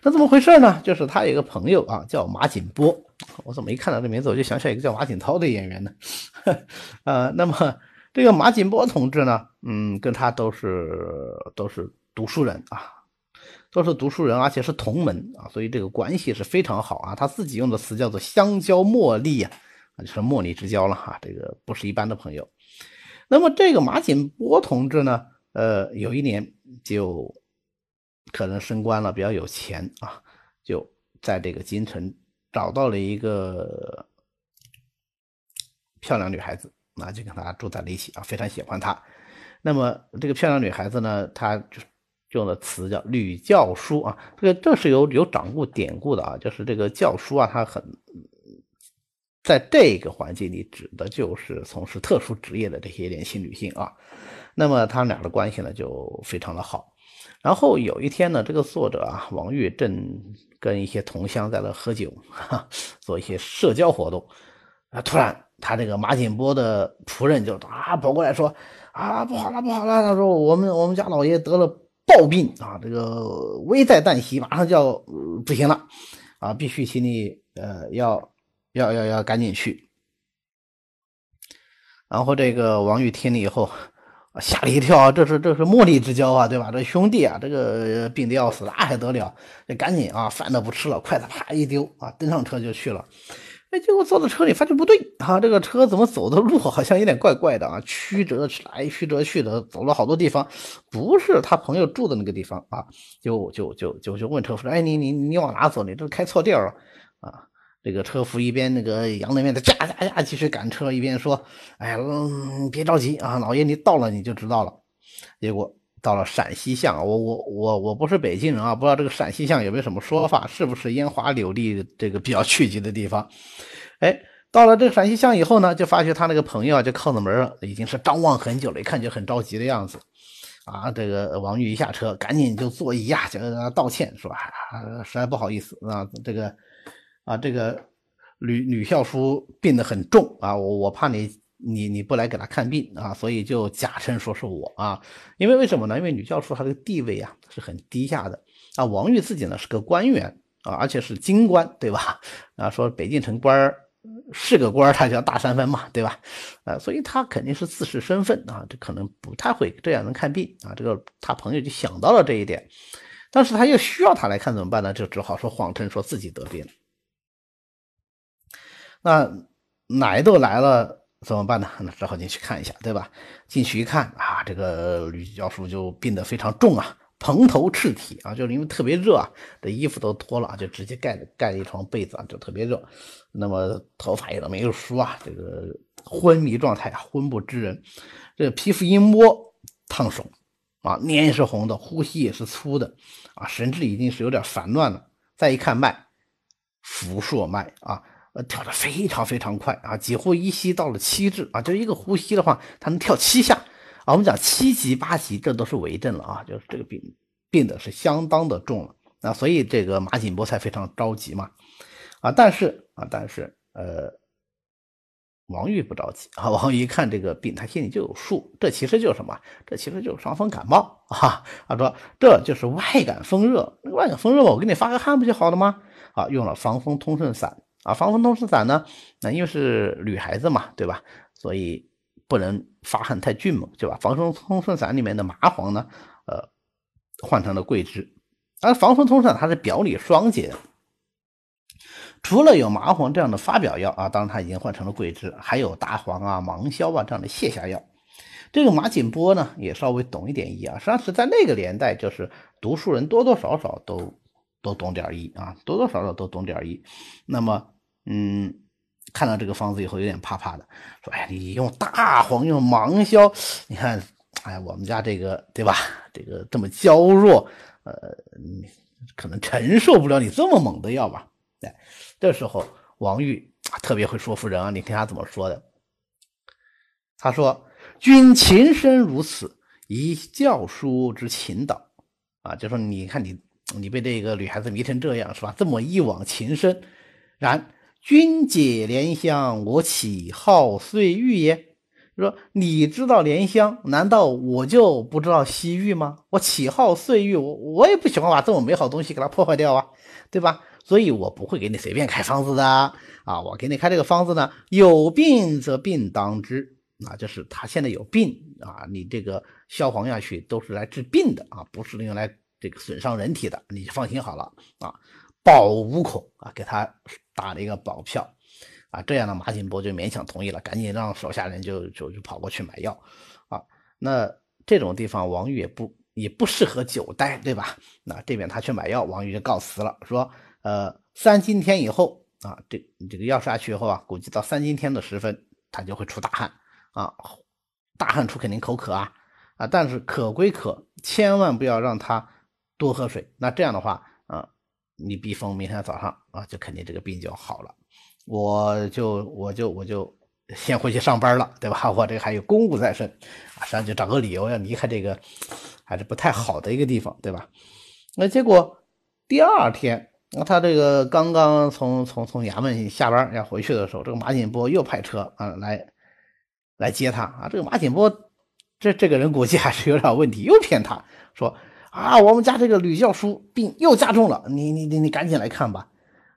[0.02, 0.80] 那怎么回事呢？
[0.86, 2.98] 就是他有一个朋友啊，叫马景波。
[3.44, 5.92] 我怎么一看到这名字，我就想起来一个叫马景涛的演员呢？
[7.04, 7.76] 呃， 那么
[8.14, 10.98] 这个马景波同志呢，嗯，跟他都是
[11.56, 12.80] 都是读书人啊。
[13.74, 17.16] 都是读书人，而且是同门啊，所以这个关系是非常好啊。
[17.16, 19.52] 他自己用的词叫做“相交莫逆”啊，
[20.00, 21.18] 就是莫逆之交了哈。
[21.22, 22.46] 这个不是一般的朋友。
[23.30, 27.34] 那么这个马景波同志呢，呃，有一年就
[28.32, 30.22] 可能升官了，比较有钱啊，
[30.64, 30.90] 就
[31.22, 32.14] 在这个京城
[32.52, 34.08] 找到了一个
[36.00, 39.04] 漂亮女孩子，那就跟她住在了一起啊，非常喜欢她。
[39.62, 41.82] 那么这个漂亮女孩子呢，她就
[42.32, 47.84] 用的词叫“女教书”啊，这个这是有有掌故典故的啊，就是这个教书啊，她很
[49.44, 53.92] 在这个环境里指的就是从事特殊职业的这些年轻女性啊。
[54.56, 56.92] 那么他们俩的关系呢就非常的好。
[57.42, 60.08] 然后有一天呢，这个作者啊王玉正
[60.60, 62.68] 跟一些同乡在那喝酒，哈，
[63.00, 64.26] 做一些社交活动
[64.90, 68.54] 啊，突然他这个马景波的仆人就啊跑过来说。
[68.94, 70.02] 啊，不好了，不好了！
[70.02, 71.66] 他说我们我们家老爷得了
[72.06, 74.92] 暴病啊，这个危在旦夕，马上就要
[75.46, 75.88] 不行了
[76.40, 78.22] 啊，必须请你呃要
[78.74, 79.90] 要要要赶紧去。
[82.10, 83.70] 然后这个王玉听了以后
[84.40, 86.70] 吓了一跳，这是这是莫逆之交啊，对吧？
[86.72, 89.34] 这兄弟啊，这个病的要死，那还得了？
[89.68, 93.04] 这赶紧啊，饭都不吃了，筷子啪一丢啊，登上车就去了。
[93.72, 100.48] 哎，结果坐到车里发现不对啊，这个车怎么走的路好像有点怪怪的啊，曲折来曲折去的，走了好多地方，
[100.90, 102.86] 不是他朋友住的那个地方啊，
[103.22, 105.84] 就就就就就问车夫说：“哎，你你你往哪走？
[105.84, 106.74] 你这开错地儿了
[107.20, 107.44] 啊！”
[107.84, 111.42] 这个车夫一边那个扬着面的驾驾驾继续赶车，一边说
[111.80, 114.74] ：“哎呀，嗯，别着急啊，老爷你到了你就知道了。”
[115.40, 115.76] 结果。
[116.04, 123.30] 到了陕西巷，我我我我不是北京人啊，不知道这个陕西巷有没有什么说法，是不是烟花柳丽这个比较聚集的地方？
[124.00, 124.20] 哎，
[124.52, 130.00] 到了这个陕西巷以后呢，就发觉他那个朋友啊，就靠着门了，已经是张望很久了，一看就很着急的样子。
[130.66, 133.40] 啊，这个王玉一下车，赶紧就作揖呀，就
[133.76, 136.52] 道歉说啊，实在不好意思啊，这个
[137.32, 137.82] 啊，这个
[138.40, 141.40] 吕吕孝叔病得很重啊，我我怕你。
[141.64, 145.00] 你你不来给他看病啊，所以就假称说是我啊，
[145.38, 145.96] 因为为什么呢？
[145.96, 148.44] 因为女教授她的地位啊是很低下的
[148.78, 150.26] 啊，王玉自己呢是个官员
[150.64, 152.20] 啊，而且是京官，对吧？
[152.56, 153.76] 啊，说北京城官儿
[154.32, 156.20] 是个官，他叫大三分嘛，对吧？
[156.64, 160.74] 啊，所以他肯定是自视身份啊，这可能不太会这样能看病啊。
[160.76, 162.68] 这个他朋友就想到了这一点，
[163.30, 164.92] 但是他又需要他来看怎么办呢？
[164.92, 166.66] 就只好说谎称说自己得病。
[169.02, 169.32] 那
[169.88, 171.00] 奶都来了。
[171.24, 171.70] 怎么办呢？
[171.82, 173.08] 那只好进去看一下，对吧？
[173.48, 179.30] 进去一看啊，这个吕教授就病得非常重啊，蓬头赤体啊，就是因为特别热啊，
[179.62, 182.84] 这衣服都脱了，就直接盖着盖了一床被子啊，就特别热。
[183.32, 185.68] 那么头发也都没有梳啊，这个
[186.04, 187.84] 昏迷状态啊，昏不知人。
[188.36, 189.54] 这皮肤一摸
[189.88, 190.26] 烫手
[190.82, 192.92] 啊，脸也是红的，呼吸也是粗的
[193.36, 195.06] 啊，神志已经是有点烦乱了。
[195.38, 196.08] 再一看脉，
[196.82, 198.02] 浮硕脉啊。
[198.34, 203.56] 呃，跳得非常非常快啊，几乎一吸到了七至啊，就一个呼吸的话，它能跳七下
[204.06, 204.14] 啊。
[204.14, 207.02] 我们讲七级八级，这都是为证了啊，就是这个病
[207.50, 211.52] 病的是相当的重了啊，所以这个马景波才非常着急嘛
[212.22, 212.32] 啊。
[212.32, 214.10] 但是啊，但是呃，
[215.48, 219.38] 王玉不着急啊，王玉一看这个病，他心里就有数，这其实就是什么？
[219.66, 221.44] 这其实就是伤风感冒啊。
[221.68, 225.82] 他说这就是外感风热，外感风热我给你发个汗不就好了吗？
[226.14, 227.62] 啊，用了防风通顺散。
[227.84, 228.86] 啊，防风通顺散呢？
[229.22, 231.02] 那因为是女孩子嘛，对吧？
[231.34, 231.90] 所以
[232.28, 233.98] 不能发汗太峻猛，对吧？
[234.00, 235.88] 防风通顺散里面的麻黄呢，
[236.28, 236.48] 呃，
[237.28, 238.08] 换成了桂枝。
[238.62, 240.54] 而防风通顺散它是表里双解，
[242.22, 247.84] 除了有麻黄这样的发表药啊，当然它已经换成了桂枝，还有大黄啊、芒硝啊这样的泻下药。
[248.52, 252.30] 这个马景波呢，也稍微懂一点医啊，实际上是在那个年代，就是
[252.62, 254.21] 读书人多多少少都。
[254.62, 256.82] 都懂点医啊，多多少少都懂点医。
[257.26, 257.74] 那么，
[258.06, 258.54] 嗯，
[259.12, 260.68] 看到这个方子以后有点怕怕的，
[261.04, 263.32] 说：“哎，你用大黄，用芒硝，
[263.68, 264.02] 你看，
[264.44, 265.76] 哎，我们家这个对吧？
[266.14, 267.50] 这个这么娇弱，
[267.84, 267.94] 呃，
[269.16, 271.28] 可能承受不了你这么猛的药吧？”
[271.62, 271.76] 哎，
[272.20, 272.64] 这时候
[273.00, 273.52] 王玉
[273.82, 275.64] 特别会说服人啊，你听他怎么说的？
[277.18, 277.68] 他说
[278.00, 279.58] ：“君情深如此，
[279.88, 281.90] 以教书之情导
[282.44, 283.40] 啊，就说你看你。”
[283.78, 285.54] 你被这个女孩子迷成这样是吧？
[285.58, 286.82] 这么一往情深，
[287.38, 291.68] 然君解莲香，我岂好碎玉耶？
[292.18, 296.20] 说你知道莲香，难道我就不知道西域吗？
[296.30, 297.36] 我岂好碎玉？
[297.36, 299.88] 我我也不喜欢把这么美好东西给它破坏掉啊，
[300.30, 300.62] 对吧？
[300.84, 302.64] 所以我不会给你随便开方子的
[303.24, 303.42] 啊！
[303.42, 312.36] 我给你开这个方子呢，有病则病当之啊，就是他现在有病啊，你这个消黄下去都是来治病的啊，不是用来。
[312.62, 314.50] 这个损伤人体的，你就放心好了
[314.80, 314.94] 啊，
[315.44, 316.90] 保无恐啊，给他
[317.36, 318.26] 打了一个保票。
[318.92, 322.92] 啊，这样呢，马景波就勉强同意了，赶紧让手下人就就就跑过去买药
[323.48, 323.62] 啊。
[323.98, 324.30] 那
[324.66, 327.78] 这种地方，王玉也不也不适合久待，对吧？
[328.04, 330.30] 那这边他去买药，王玉就告辞了，说
[330.62, 332.78] 呃三今天以后啊，这
[333.10, 335.42] 这个药下去以后啊，估计到三今天的时分，
[335.72, 336.52] 他就会出大汗
[336.92, 337.14] 啊，
[337.98, 339.10] 大汗出肯定口渴啊
[339.56, 342.28] 啊，但是渴归渴，千万不要让他
[342.82, 344.50] 多喝水，那这样的话啊，
[344.96, 347.76] 你逼疯，明天早上啊，就肯定这个病就好了。
[348.26, 350.12] 我就我就我就
[350.56, 351.90] 先回去上班了，对吧？
[351.94, 353.08] 我这个还有公务在身
[353.60, 355.20] 啊，实际上就找个理由要离开这个
[355.84, 357.48] 还是不太好的一个地方，对吧？
[358.16, 358.76] 那结果
[359.28, 365.86] 第二天，那他这个刚刚从从从衙门下班要回去的时候，这个马景波又派车啊来
[366.78, 367.48] 来接他啊。
[367.48, 368.10] 这个马景波
[368.80, 371.06] 这这个人估计还是有点问题，又骗他
[371.36, 371.56] 说
[371.92, 375.88] 啊，我们家这个吕教书病又加重了，你你你你赶紧来看吧。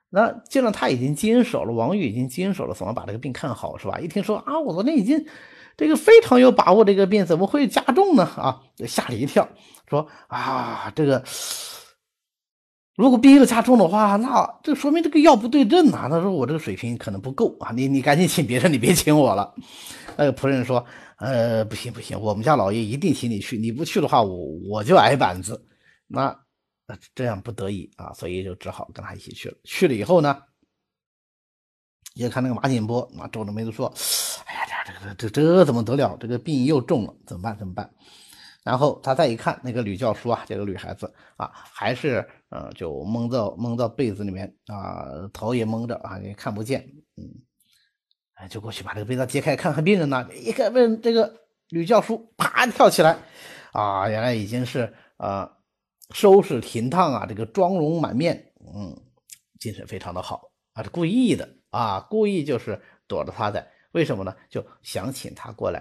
[0.09, 3.99] 那既然他已经坚守了，王玉已经坚守了，怎么把这个病看好是吧？
[3.99, 5.25] 一听说啊，我昨天已经
[5.77, 8.23] 这个非常有把握，这个病怎么会加重呢？
[8.23, 9.47] 啊，吓了一跳，
[9.89, 11.23] 说啊，这个
[12.95, 16.07] 如果病又加重的话，那这说明这个药不对症啊。
[16.09, 19.53] 他说我这个水平可能不够啊，你你赶紧请别人，你别请我了。
[20.17, 20.85] 那个仆人说，
[21.17, 25.65] 呃，不行不行，我们家老爷一定请你去，你不去的话，我我就挨板子。
[26.07, 26.37] 那。
[27.15, 29.57] 这样不得已啊，所以就只好跟他一起去了。
[29.63, 30.39] 去了以后呢，
[32.13, 33.91] 也看那个马景波啊，皱着眉头说
[34.45, 36.15] ：“哎呀，这这这这怎么得了？
[36.19, 37.57] 这个病又重了，怎么办？
[37.57, 37.91] 怎么办？”
[38.63, 46.87] 然后他再一看那个吕教书啊，这个女孩子啊，还是呃，就蒙到蒙到被子里面啊，头也蒙着啊，也看不见。
[47.17, 47.23] 嗯，
[48.35, 50.29] 哎，就过去把这个被子揭开，看看病人呢。
[50.33, 53.17] 一看问这个吕教书，啪跳起来
[53.73, 55.51] 啊，原来已经是啊。
[56.13, 58.95] 收拾停当啊，这个妆容满面，嗯，
[59.59, 64.35] 精神非常的好啊，是故意的啊，故意就是躲着他的，为什么呢？
[64.47, 65.79] 就想请他过来，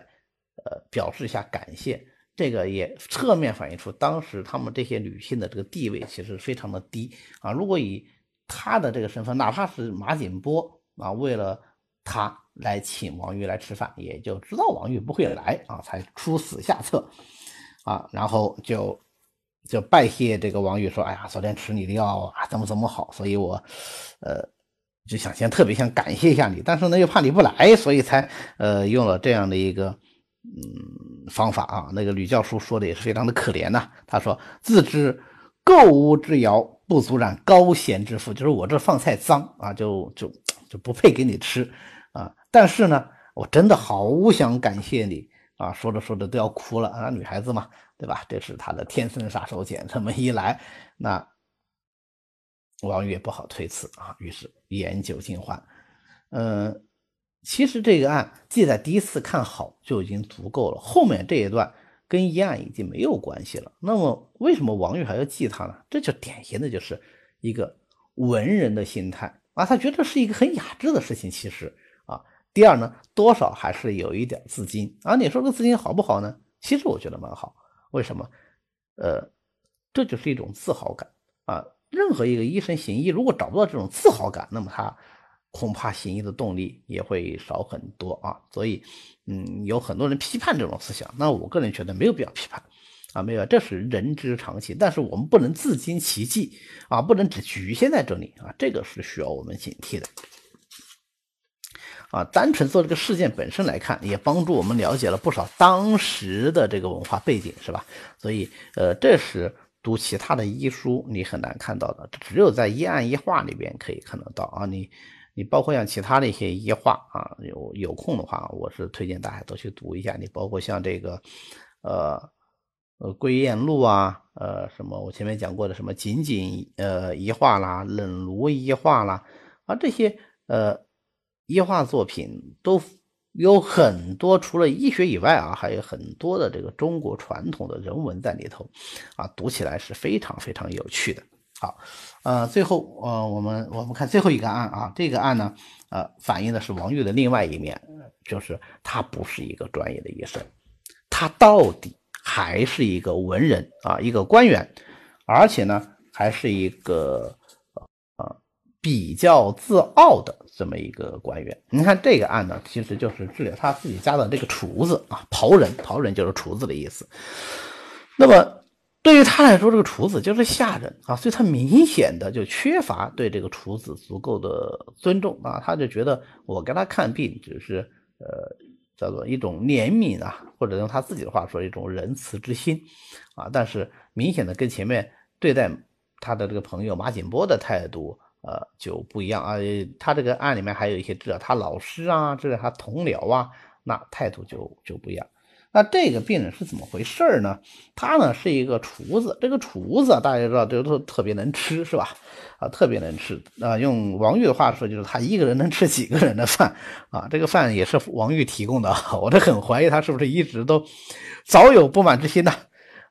[0.65, 2.03] 呃，表示一下感谢。
[2.35, 7.53] 这个也侧面反映出当时他们这些女性的这个地位其实非常的低啊。
[7.53, 8.09] 如果以
[8.49, 11.61] 他的这个身份，哪怕是马景波啊，为了
[12.05, 17.09] 他来请王玉来吃饭，也就知道王玉不会来啊，才出此下策
[17.85, 19.01] 啊，然后就。
[19.67, 23.55] 就拜谢这个王玉说：“哎呀，昨天吃你的药啊，怎么怎么好，所以我，
[24.21, 24.47] 呃，
[25.09, 28.29] 就想先特别想感谢一下你，但是呢又怕你不来，所以才
[28.59, 29.89] 呃用了这样的一个
[30.45, 31.89] 嗯方法啊。
[31.95, 35.19] 那个吕教书说的也是非常的可怜呐，他说自知
[35.65, 40.31] 垢污之肴不足染高贤之腹，就是我这饭菜脏啊，就就
[40.69, 41.73] 就不配给你吃。
[42.55, 47.11] 但是呢，我真的好想感谢你。”啊，说着说着都要哭了啊！
[47.11, 48.25] 女孩子嘛，对吧？
[48.29, 49.87] 这是她的天生杀手锏。
[49.87, 50.61] 这么一来，
[50.97, 51.29] 那
[52.83, 54.17] 王玉也不好推辞啊。
[54.19, 55.63] 于是言酒尽欢。
[56.31, 56.85] 嗯，
[57.43, 61.73] 其实这个案记在第一次看好就已经足够了，后面这一段
[62.09, 63.71] 跟一案已经没有关系了。
[63.79, 65.85] 那么为什么王玉还要记他呢？
[65.89, 67.01] 这就典型的就是
[67.41, 67.79] 一个
[68.17, 71.31] 文人的心态啊，他觉得是一个很雅致的事情。
[71.31, 71.73] 其实。
[72.55, 75.17] 第二呢，多少还是有一点资金啊？
[75.17, 76.39] 你说这资金好不好呢？
[76.61, 77.55] 其实我觉得蛮好。
[77.91, 78.31] 为什么？
[78.97, 79.29] 呃，
[79.93, 81.11] 这就是一种自豪感
[81.47, 81.65] 啊。
[81.91, 84.97] 任何一个医生行医，如果找不到这种自豪感，那么他
[85.51, 88.41] 恐怕行医的动力也会少很多啊。
[88.53, 88.83] 所以，
[89.27, 92.63] 嗯，有很多人批判这种思想，那我个人觉得没有必要批判
[93.15, 94.77] 啊，没有，这是人之常情。
[94.79, 96.57] 但是我们不能自经其迹
[96.89, 100.07] 啊，不能只局限在这里啊，这个是需要我们警惕的。
[102.15, 107.85] 啊，单纯做这个事件本身来看，也帮助我们了解了不少当时的这个文化背景，是吧？
[108.21, 109.53] 所以，呃，这是
[109.83, 114.65] 读其他的医书你很难看到的，只有在医案医话里边可以看得到啊。
[114.65, 114.89] 你，
[115.35, 120.17] 你包括像其他的一些医话啊，有有空的话，我是推荐大家都去读一下。
[120.17, 121.21] 你包括像这个，
[121.83, 122.31] 呃，
[122.99, 129.25] 呃，《归雁录》啊，呃，什么我前面讲过的什么仅仅呃医话啦，冷炉医话啦，
[129.67, 130.85] 啊，这些呃。
[131.47, 132.81] 医画作品都
[133.33, 138.69] 有很多，除了医学以外啊，还有很多的这个中国传统的人文在里头，
[139.17, 141.23] 啊，读起来是非常非常有趣的。
[141.61, 141.77] 好，
[142.23, 145.55] 呃，最后呃，我们我们看最后一个案啊，这个案呢，
[145.91, 147.81] 呃，反映的是王玉的另外一面，
[148.25, 150.43] 就是他不是一个专业的医生，
[151.11, 154.67] 他到底还是一个文人啊，一个官员，
[155.27, 157.37] 而且呢，还是一个。
[158.85, 167.09] 比较自傲的这么一个官员，你看这个案呢，其实就是治理他自己家的这个厨子啊，庖人，庖人就是厨子的意思。
[168.19, 168.47] 那么
[169.03, 177.79] 对于他来说，这个厨子就是下人啊，所以他明显的就缺乏对这个厨子足够的尊重啊，他就觉得我给他看病只是
[178.19, 178.55] 呃
[178.99, 182.79] 叫做一种怜悯啊，或者用他自己的话说一种仁慈之心
[183.35, 185.11] 啊，但是明显的跟前面
[185.41, 185.71] 对待
[186.21, 189.57] 他的这个朋友马景波的态度呃就不一样啊，
[189.99, 193.49] 他这个案里面还有一些治疗他老师啊，治疗他同僚啊，
[193.83, 195.27] 那态度就就不一样。
[195.77, 197.59] 那这个病人是怎么回事呢？
[197.97, 202.11] 他呢是一个厨子，这个厨子大家知道都都特别能吃，是吧？
[202.61, 203.77] 啊，特别能吃啊。
[203.77, 206.73] 用王玉的话说，就是他一个人能吃几个人的饭
[207.11, 207.27] 啊。
[207.29, 210.85] 这个饭也是王玉提供的，我都很怀疑他是不是一直都
[211.45, 212.53] 早有不满之心呢？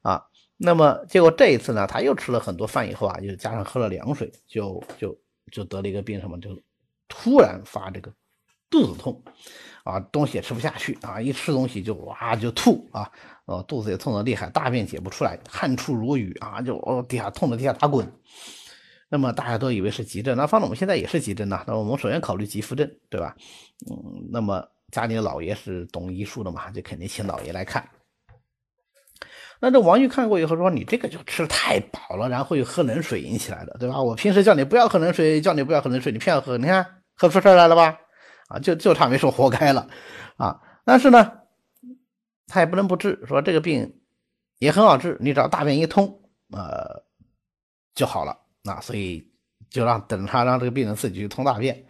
[0.01, 0.23] 啊，
[0.55, 5.13] 那么结果这一次呢，他又吃了很多饭以后啊，又加上喝了凉水，就就
[5.53, 6.49] 就得了一个病，什么就
[7.07, 8.11] 突然发这个
[8.69, 9.23] 肚子痛。
[9.83, 13.11] 啊，东西也吃不下去啊，一吃东西就哇就吐啊，
[13.45, 18.09] 呃，肚子也痛得厉害，大便解不出来，汗出如雨啊，就哦地下痛得地下打滚。
[19.09, 21.65] 那么大家都以为是急症，那放到我们现在也是急症呐。
[21.67, 23.35] 那我们首先考虑急腹症，对吧？
[23.91, 27.87] 嗯，那么家里的老爷是懂医术的嘛，就肯定请老爷来看。
[29.65, 34.01] 那这王玉看过以后说：“你这个就吃太饱了，然后又喝冷水引起来的，对吧？
[34.01, 36.85] 我平时叫你不要喝冷水，叫你不要喝冷水，你偏要喝，你看
[37.15, 37.97] 喝出事来了吧？”
[38.49, 39.87] 啊，就就差没说活该了，
[40.35, 41.31] 啊，但是呢，
[42.45, 44.01] 他也不能不治，说这个病
[44.59, 46.19] 也很好治，你只要大便一通，
[46.51, 47.01] 呃，
[47.95, 49.31] 就好了，啊，所以
[49.69, 51.85] 就让等他让这个病人自己去通大便，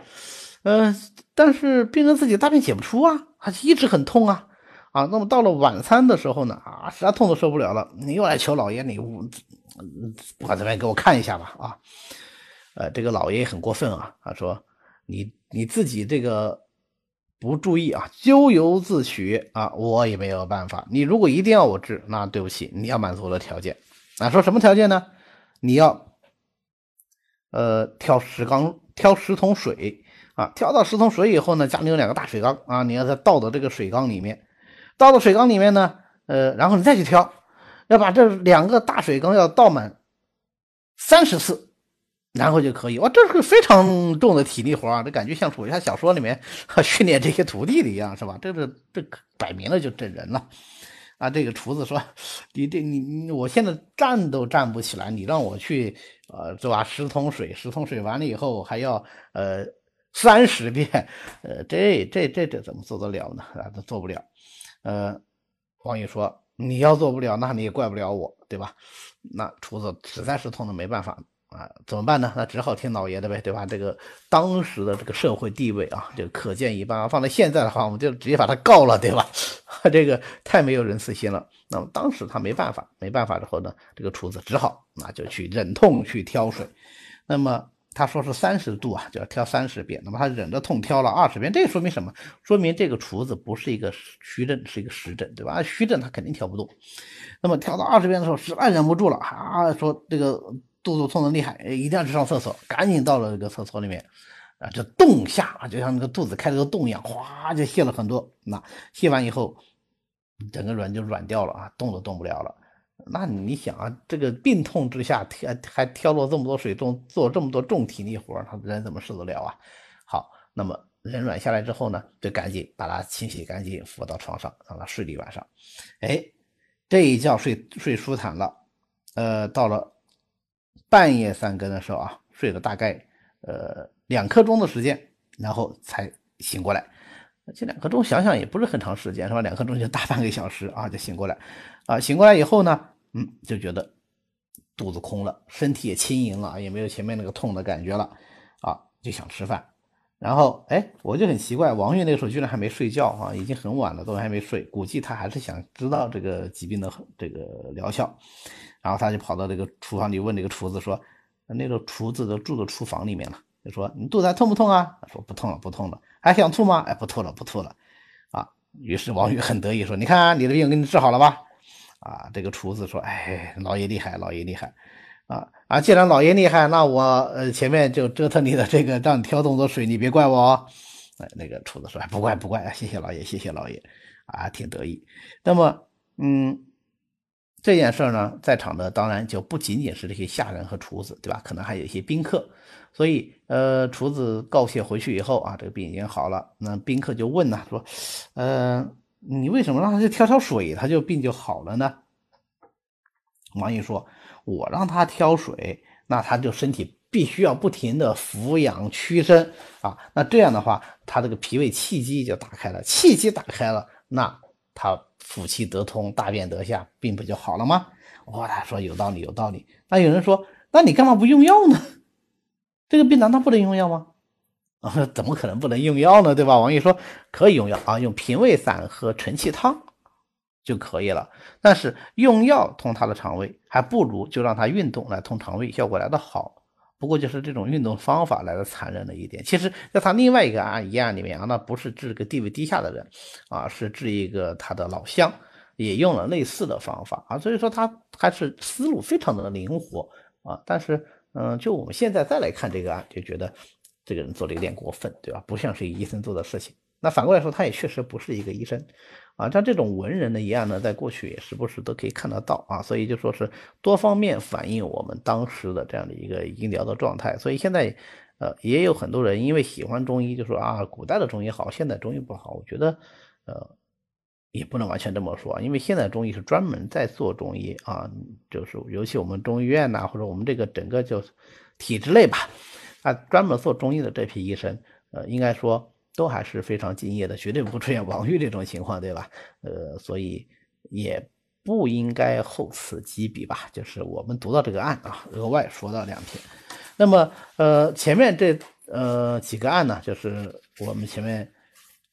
[0.62, 0.96] 呃，
[1.34, 4.48] 但是病人自己大便解不出啊，他一直很痛啊，
[4.94, 11.78] 啊，那么到了晚餐的时候呢，啊，实在痛的受不了了，你又来求老爷，你不管怎么样给我看一下吧，啊，
[12.76, 14.64] 呃，这个老爷很过分啊，他说。
[15.06, 16.62] 你你自己这个
[17.38, 20.88] 不注意啊，咎由自取啊，我也没有办法。
[20.90, 23.76] 你如果一定要我治，那对不起，你要满足我的条件
[24.20, 24.30] 啊。
[24.30, 25.08] 说什么条件呢？
[25.60, 26.16] 你要
[27.52, 34.46] 呃挑十缸，挑十桶水啊，挑到十桶水以后呢，家里有两个大水缸啊，你要再倒到这个水缸里面，
[34.98, 35.96] 倒到水缸里面呢，
[36.28, 37.34] 呃，然后你再去挑，
[37.88, 40.00] 要把这两个大水缸要倒满
[40.98, 41.70] 三十次。
[42.34, 45.04] 然后就可以哇，这是个非常重的体力活啊！
[45.04, 46.42] 这感觉像武侠小说里面
[46.84, 48.40] 训练这些徒弟的一样，是吧？
[48.42, 49.06] 这这这
[49.38, 50.50] 摆明了就整人了
[51.20, 51.30] 啊！
[51.30, 52.02] 这个厨子说
[52.54, 55.96] ：“你这你你，我现在站都站不起来，你让我去
[56.28, 56.84] 呃，是吧？
[56.84, 58.96] 十桶水，十桶水完了以后还要
[59.34, 59.64] 呃
[60.14, 60.90] 三十遍，
[61.44, 63.44] 呃，这这这这怎么做得了呢？
[63.62, 64.20] 啊，都做不了。
[64.84, 65.20] 呃，
[65.80, 68.74] 王宇说：你要做不了，那你也怪不了我，对吧？
[69.22, 71.18] 那厨子实在是痛的没办法。”
[71.54, 72.34] 啊，怎么办呢？
[72.36, 73.64] 那只好听老爷的呗，对吧？
[73.64, 73.96] 这个
[74.28, 77.08] 当时的这个社会地位啊，就可见一斑啊。
[77.08, 79.24] 放在现在的话，我们就直接把他告了，对吧？
[79.94, 81.48] 这个太没有仁慈心了。
[81.70, 86.68] 那么当时他没办法，没办法之后呢，这个厨子只好那就去忍痛去挑水。
[87.28, 87.64] 那么
[87.94, 90.02] 他说是三十度啊，就要挑三十遍。
[90.04, 92.14] 那么他忍着痛挑了二十遍，这说明什么？
[92.44, 95.62] 说明这个厨子不是一个虚症，是一个实症，对吧？
[95.64, 96.68] 虚症他肯定挑不动。
[97.42, 100.42] 那么挑到二十遍的时候，实在忍不住了啊，说这个。
[100.86, 104.06] 肚子痛的厉害，一定要去上厕所，赶紧到了这个厕所里面，
[104.58, 108.30] 啊，就洞下，就像那个肚子开了个洞一样，哗就泄了很多。
[108.44, 109.56] 那泄完以后，
[110.52, 112.54] 整个人就软掉了啊，动都动不了了。
[113.06, 119.54] 那你想啊，这个病痛之下，挑还挑了这么多水，重做这么多重体力活，他人怎么受得了啊？
[120.06, 125.46] 好，那么人软下来之后呢，就赶紧把他清洗干净，扶到床上，让他睡了一晚上。
[126.02, 126.24] 哎，
[126.88, 128.56] 这一觉睡睡舒坦了，
[129.16, 129.92] 呃，到了。
[130.90, 132.94] 半夜三更的时候啊，睡了大概
[133.42, 135.00] 呃两刻钟的时间，
[135.40, 136.86] 然后才醒过来。
[137.56, 139.42] 这两刻钟想想也不是很长时间，是吧？
[139.42, 141.36] 两刻钟就大半个小时啊，就醒过来。
[141.88, 143.94] 啊，醒过来以后呢，嗯，就觉得
[144.76, 148.10] 肚子空了，身体也轻盈了，也没有前面那个痛的感觉了，
[148.62, 149.64] 啊，就想吃饭。
[150.20, 158.18] 然后哎，我就很奇怪，王玉那个时候居然还没睡觉啊，已经很晚了，都还没睡，估计他还是想知道这个疾病的这个疗效。
[158.82, 161.00] 然后他就跑到这个厨房里问这个厨子说
[161.48, 166.84] ：“那个厨子都住到厨房里面了，就说你肚子还痛不痛啊？”他说：“不痛了，不痛了。”还想吐吗？
[166.88, 167.76] 哎，不吐了，不吐了。
[168.32, 168.50] 啊，
[168.80, 171.42] 于是王宇很得意说：“你看你的病给你治好了吧？”
[172.04, 174.74] 啊，这个厨子说：“哎，老爷厉害，老爷厉害。
[175.28, 177.02] 啊啊，既然老爷厉害，那我
[177.34, 180.66] 呃前面就折腾你的这个让你挑这么多水，你别怪我哦。”
[181.20, 183.82] 哎，那个厨子说：“不怪不怪，谢谢老爷，谢谢老爷。”
[184.28, 185.04] 啊，挺得意。
[185.44, 185.88] 那么，
[186.18, 186.60] 嗯。
[187.62, 191.40] 这件事呢，在场的当然就不仅仅是这些下人和厨子，对吧？
[191.46, 192.46] 可能还有一些宾客。
[192.92, 196.46] 所以，呃，厨子告谢回去以后啊，这个病已经好了。
[196.58, 197.82] 那宾客就问呢，说，
[198.34, 198.86] 呃，
[199.28, 202.00] 你为什么让他去挑挑水，他就病就好了呢？
[203.56, 204.06] 王毅说
[204.46, 214.40] ：“我让他挑水，那他就身体必须要不停的俯仰屈伸啊，那这样的话，他这个脾胃气机就打开了，气机打开了，那
[214.74, 217.88] 他腑气得通，大便得下，病不就好了吗？”
[218.26, 219.68] 哇，他说有道理，有道理。
[219.90, 221.80] 那有人说，那你干嘛不用药呢？
[222.90, 224.08] 这个病难道不能用药吗？
[225.16, 226.36] 怎么可能不能用药呢？
[226.36, 226.60] 对吧？
[226.60, 226.98] 王毅说
[227.32, 229.82] 可以用药啊，用平胃散和承气汤
[230.64, 231.30] 就可以了。
[231.62, 236.54] 但是用药通他的肠胃，还不如就让他运动来通肠胃，效果来得好。
[237.00, 239.44] 不过就是这种运动方法来的残忍了一点。
[239.44, 243.06] 其实，在他另外一个案一案里面啊，那不是治个地位低下的人
[243.50, 245.32] 啊，是治一个他的老乡。
[245.76, 250.08] 也用了类似的方法啊，所以说他还是思路非常的灵活
[250.44, 250.62] 啊。
[250.68, 251.04] 但是，
[251.34, 253.52] 嗯，就我们现在再来看这个案，就觉得
[254.06, 255.44] 这个人做的有点过分，对吧？
[255.48, 256.76] 不像是医生做的事情。
[257.00, 258.84] 那反过来说，他也确实不是一个医生
[259.36, 259.50] 啊。
[259.50, 262.82] 像这种文人的一案呢，在过去也时不时都可以看得到啊。
[262.82, 263.50] 所以就说是
[263.82, 267.38] 多方面反映我们当时的这样的一个医疗的状态。
[267.38, 267.96] 所以现在，
[268.38, 272.54] 呃，也有很多人因为喜欢中医，就说啊，古代的中医好，现在中医不好。
[272.54, 272.98] 我觉得，
[273.46, 273.78] 呃。
[274.54, 278.08] 也不能完全这么说，因为现在中医是专门在做中医啊，
[278.52, 281.24] 就是尤其我们中医院呐，或者我们这个整个就
[281.80, 282.48] 体制内吧，
[283.04, 284.78] 啊，专门做中医的这批医生，
[285.12, 289.30] 呃，应该说都还是非常敬业的，绝对不会出现王玉这种情况，对吧？
[289.62, 290.48] 呃，所以
[290.90, 291.24] 也
[291.64, 293.70] 不应该厚此积彼吧。
[293.72, 296.44] 就是我们读到这个案啊，额外说到两篇。
[296.98, 301.52] 那么，呃，前面这呃几个案呢，就是我们前面。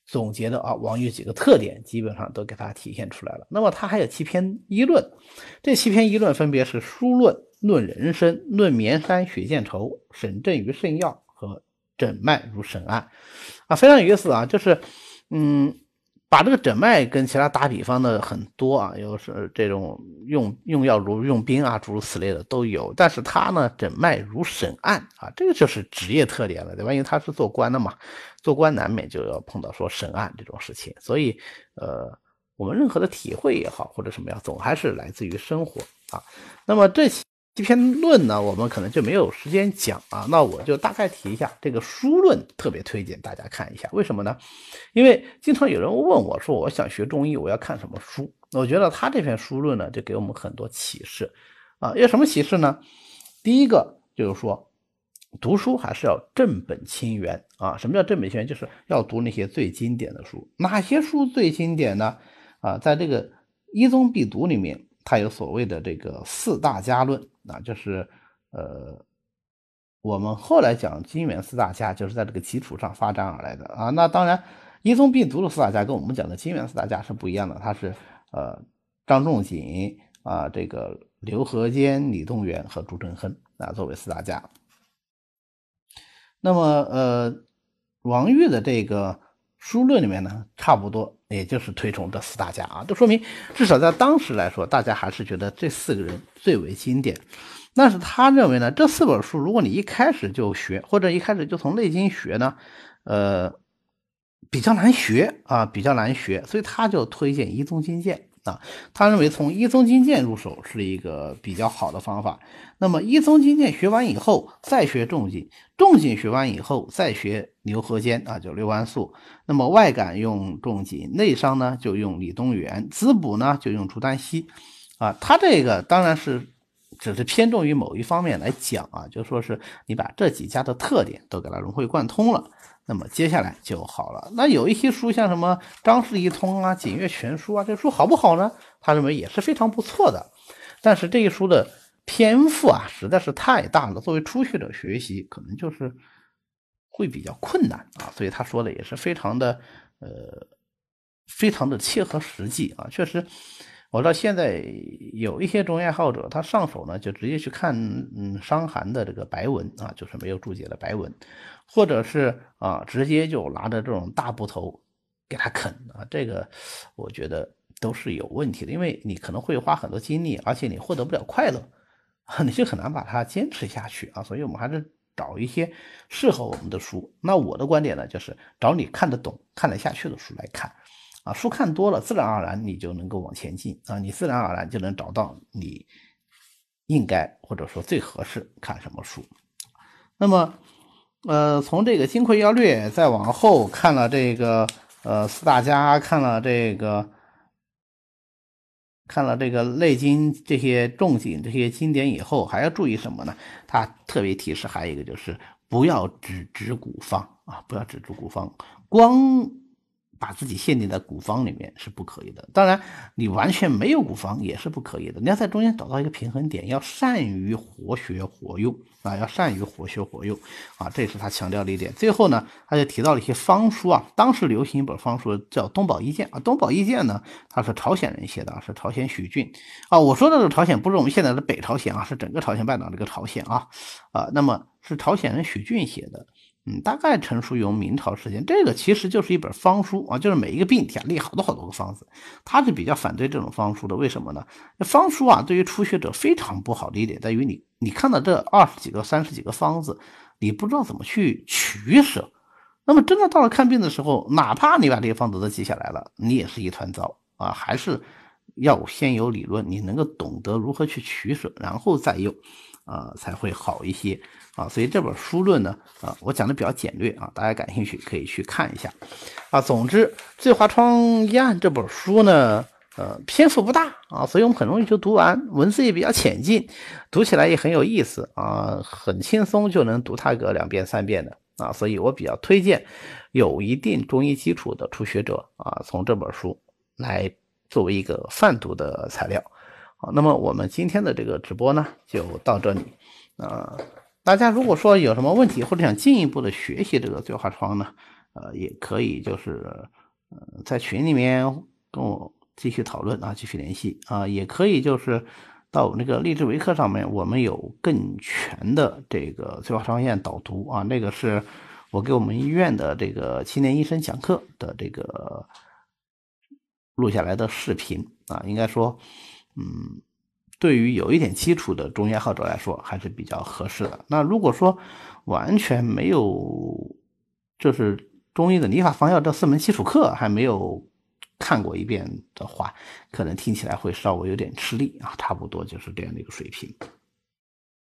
[0.06, 3.46] 总结的啊，王玉几个特点基本上都给他体现出来了。
[3.48, 5.08] 那么他还有七篇议论，
[5.62, 11.62] 这七篇议论分别是书论、论人生、论绵山血见愁、审症于圣药和
[11.96, 13.08] 诊脉如审案，
[13.68, 14.80] 啊，非常有意思啊，就是
[15.30, 15.74] 嗯。
[16.32, 22.94] 把这个诊脉跟其他打比方的很多啊，又是这种用用药如用兵啊，诸如此类的都有。
[22.96, 26.92] 但是他呢，诊脉如审案啊，这个就是职业特点了，对吧？
[26.92, 27.96] 因为他是做官的嘛，
[28.42, 30.94] 做官难免就要碰到说审案这种事情。
[31.00, 31.36] 所以，
[31.74, 32.16] 呃，
[32.54, 35.80] 我们任何的体会也好，或者什么呀，总还是来自于生活
[36.12, 36.22] 啊。
[36.64, 37.24] 那么这些。
[37.60, 43.86] 这篇论呢，我们可能就没有时间讲啊，那我就大概提一下这个书论，特别推荐大家看一下。
[43.92, 44.34] 为什么呢？
[44.94, 48.32] 因为经常有人问我说，我想学中医，我要看什么书？
[48.52, 51.30] 我觉得他这篇书论呢，就给我们很多启示
[51.80, 51.92] 啊。
[51.96, 52.78] 有什么启示呢？
[53.42, 54.70] 第一个就是说，
[55.38, 57.76] 读书还是要正本清源啊。
[57.76, 58.46] 什么叫正本清源？
[58.46, 60.48] 就是要读那些最经典的书。
[60.56, 62.16] 哪些书最经典呢？
[62.60, 63.30] 啊，在这个
[63.74, 64.86] 一宗必读里面。
[65.02, 68.08] 它有所谓的这个四大家论啊，就是
[68.50, 69.04] 呃，
[70.02, 73.90] 我们后来讲金元四大家，就是在这个基础上发展而来的啊。
[73.90, 74.42] 那当然，
[74.82, 77.94] 一宗必读的四大家跟我们讲的金元四大家是不一样的，它是
[78.32, 78.60] 呃
[79.06, 84.50] 张仲景啊，这个刘和坚、李东垣和朱振亨啊作为四大家。
[86.40, 87.34] 那么呃，
[88.02, 89.20] 王玉的这个。
[89.60, 93.22] 书论里面呢，差不多也就是推崇这四大家啊，这说明
[93.54, 97.16] 至少在当时来说，大家还是觉得这四个人最为经典。
[97.74, 102.56] 但是他认为呢，这四本书如果你一开始就学，或者一开始就从《内经》学呢，
[103.04, 103.52] 呃，
[104.50, 108.16] 比较难学啊，比较难学，所以他就推荐《一宗经鉴》。
[108.44, 108.58] 啊，
[108.94, 112.40] 他认为从一宗经鉴入手是一个比较好的方法。
[112.78, 119.12] 那么一宗经鉴学完以后，再学仲景，仲景学完以后，再学牛和坚啊，就刘完素。
[119.46, 124.46] 那么外感用仲景，内伤呢就用李东垣，滋补呢就用朱丹溪。
[124.96, 126.48] 啊，他这个当然是
[126.98, 132.50] 只是偏重于某一方面来讲啊，就说是你把这几家的特点都给它融会贯通了。
[132.86, 134.32] 那么接下来就好了。
[134.34, 138.50] 那有一些书，像什么《张氏一通》啊，《景岳全书》啊，这书好不好呢？
[138.80, 140.30] 他认为也是非常不错的。
[140.82, 141.68] 但是这一书的
[142.04, 145.94] 篇幅啊，实在是太大了，作为初学者学习，可能就是
[146.88, 148.10] 会比较困难啊。
[148.16, 149.60] 所以他说的也是非常的，
[150.00, 150.48] 呃，
[151.28, 152.88] 非常的切合实际啊。
[152.90, 153.24] 确实，
[153.92, 154.64] 我知道现在
[155.12, 157.72] 有一些中医爱好者，他上手呢就直接去看
[158.16, 161.14] 嗯《伤寒》的这个白文啊，就是没有注解的白文。
[161.72, 164.82] 或者是啊，直接就拿着这种大部头
[165.28, 166.46] 给他啃啊，这个
[166.96, 167.48] 我觉得
[167.80, 171.62] 都是有问题的，因为你可能会花很多精力，而且你获得不了快乐，
[172.44, 174.22] 你就很难把它坚持下去啊。
[174.24, 175.72] 所以我们还是找一些
[176.08, 177.14] 适合我们的书。
[177.20, 180.70] 那我的观点呢，就是找你看得懂、看得下去的书来看
[181.22, 181.32] 啊。
[181.32, 185.86] 书看多了，自然而然你就能够往前进啊，你自然而然就能找到你
[186.86, 189.24] 应该或者说最合适看什么书。
[190.16, 190.52] 那么。
[191.28, 194.66] 呃，从这个《金匮要略》再往后看了这个
[195.02, 197.08] 呃四大家，看了这个
[199.06, 203.36] 看了这个《内经》这些重景这些经典以后，还要注意什么呢？
[203.66, 208.54] 他特别提示还有一个就是不要只知古方啊，不要只知古方，
[208.88, 209.50] 光。
[210.20, 212.78] 把自己限定在古方里面是不可以的，当然
[213.14, 215.18] 你完全没有古方也是不可以的。
[215.18, 220.38] 你要在中间找到一个平衡点，要善于活学活用啊，要善于活学活用
[220.76, 221.90] 啊，这是他强调的一点。
[221.94, 229.50] 最后呢，他就提到了一些方书啊，当时流行一本方书叫《东宝一鉴》啊，《东宝一鉴》呢，他是朝鲜人写的，是朝鲜许俊
[229.88, 229.98] 啊。
[229.98, 233.66] 我说的这个朝鲜不是我们现在的北朝鲜啊，是整个朝鲜半岛这个朝鲜啊
[234.12, 236.26] 啊，那么是朝鲜人许俊写的。
[236.70, 242.06] 嗯，大概成书于明朝时间，这个其实就是一本方书啊，就是每一个病体啊列好多好多个方子。
[242.44, 244.46] 他是比较反对这种方书的，为什么呢？
[244.80, 249.98] 方书啊，对于初学者非常不好的一点在于你，你看到这二十几个、三十几个方子，
[250.38, 252.30] 你不知道怎么去取舍。
[252.84, 258.00] 那么真的到了看病的时候，哪怕你把这些方子都记下来了，你也是一团糟啊，还是
[258.56, 262.32] 要先有理论，你能够懂得如何去取舍，然后再用。
[262.86, 264.20] 啊，才会好一些
[264.60, 268.92] 啊，所以这本书论呢，啊，我讲的比较简略啊，大家感兴趣可以去看一下
[269.48, 269.58] 啊。
[269.58, 270.06] 总之，
[270.36, 272.62] 《醉花窗一案》这本书呢，
[272.98, 276.68] 呃，篇幅不大啊，所以我们很容易就读完，文字也比较浅近，
[277.10, 282.84] 读起来也很有意思啊，很轻松就能读它个两遍三遍的啊，所以我比较推荐
[283.32, 286.60] 有一定中医基础的初学者啊，从这本书
[286.98, 287.32] 来
[287.70, 289.42] 作为一个泛读的材料。
[289.96, 292.84] 好，那么我们今天的这个直播呢，就到这里。
[293.36, 293.78] 呃，
[294.30, 297.92] 大家如果说有什么问题，或者想进一步的学习这个醉花窗呢，
[298.32, 299.88] 呃，也可以就是
[300.28, 301.42] 呃在群里面
[301.90, 305.26] 跟我继续讨论啊，继续联系啊，也可以就是
[305.72, 311.42] 到那个励志维课上面，我们有更全的这个醉花窗院导读啊，那个是
[311.90, 315.44] 我给我们医院的这个青年医生讲课的这个
[316.94, 318.96] 录下来的视频啊，应该说。
[319.56, 320.00] 嗯，
[320.60, 324.04] 对于有一点基础的中医爱好者来说，还是比较合适的。
[324.06, 324.78] 那如果说
[325.24, 326.96] 完全没有，
[327.58, 330.86] 就是中医的理法方药这四门基础课还没有
[331.38, 332.72] 看过一遍的话，
[333.10, 335.14] 可能听起来会稍微有点吃力啊。
[335.18, 336.72] 差不多就是这样的一个水平。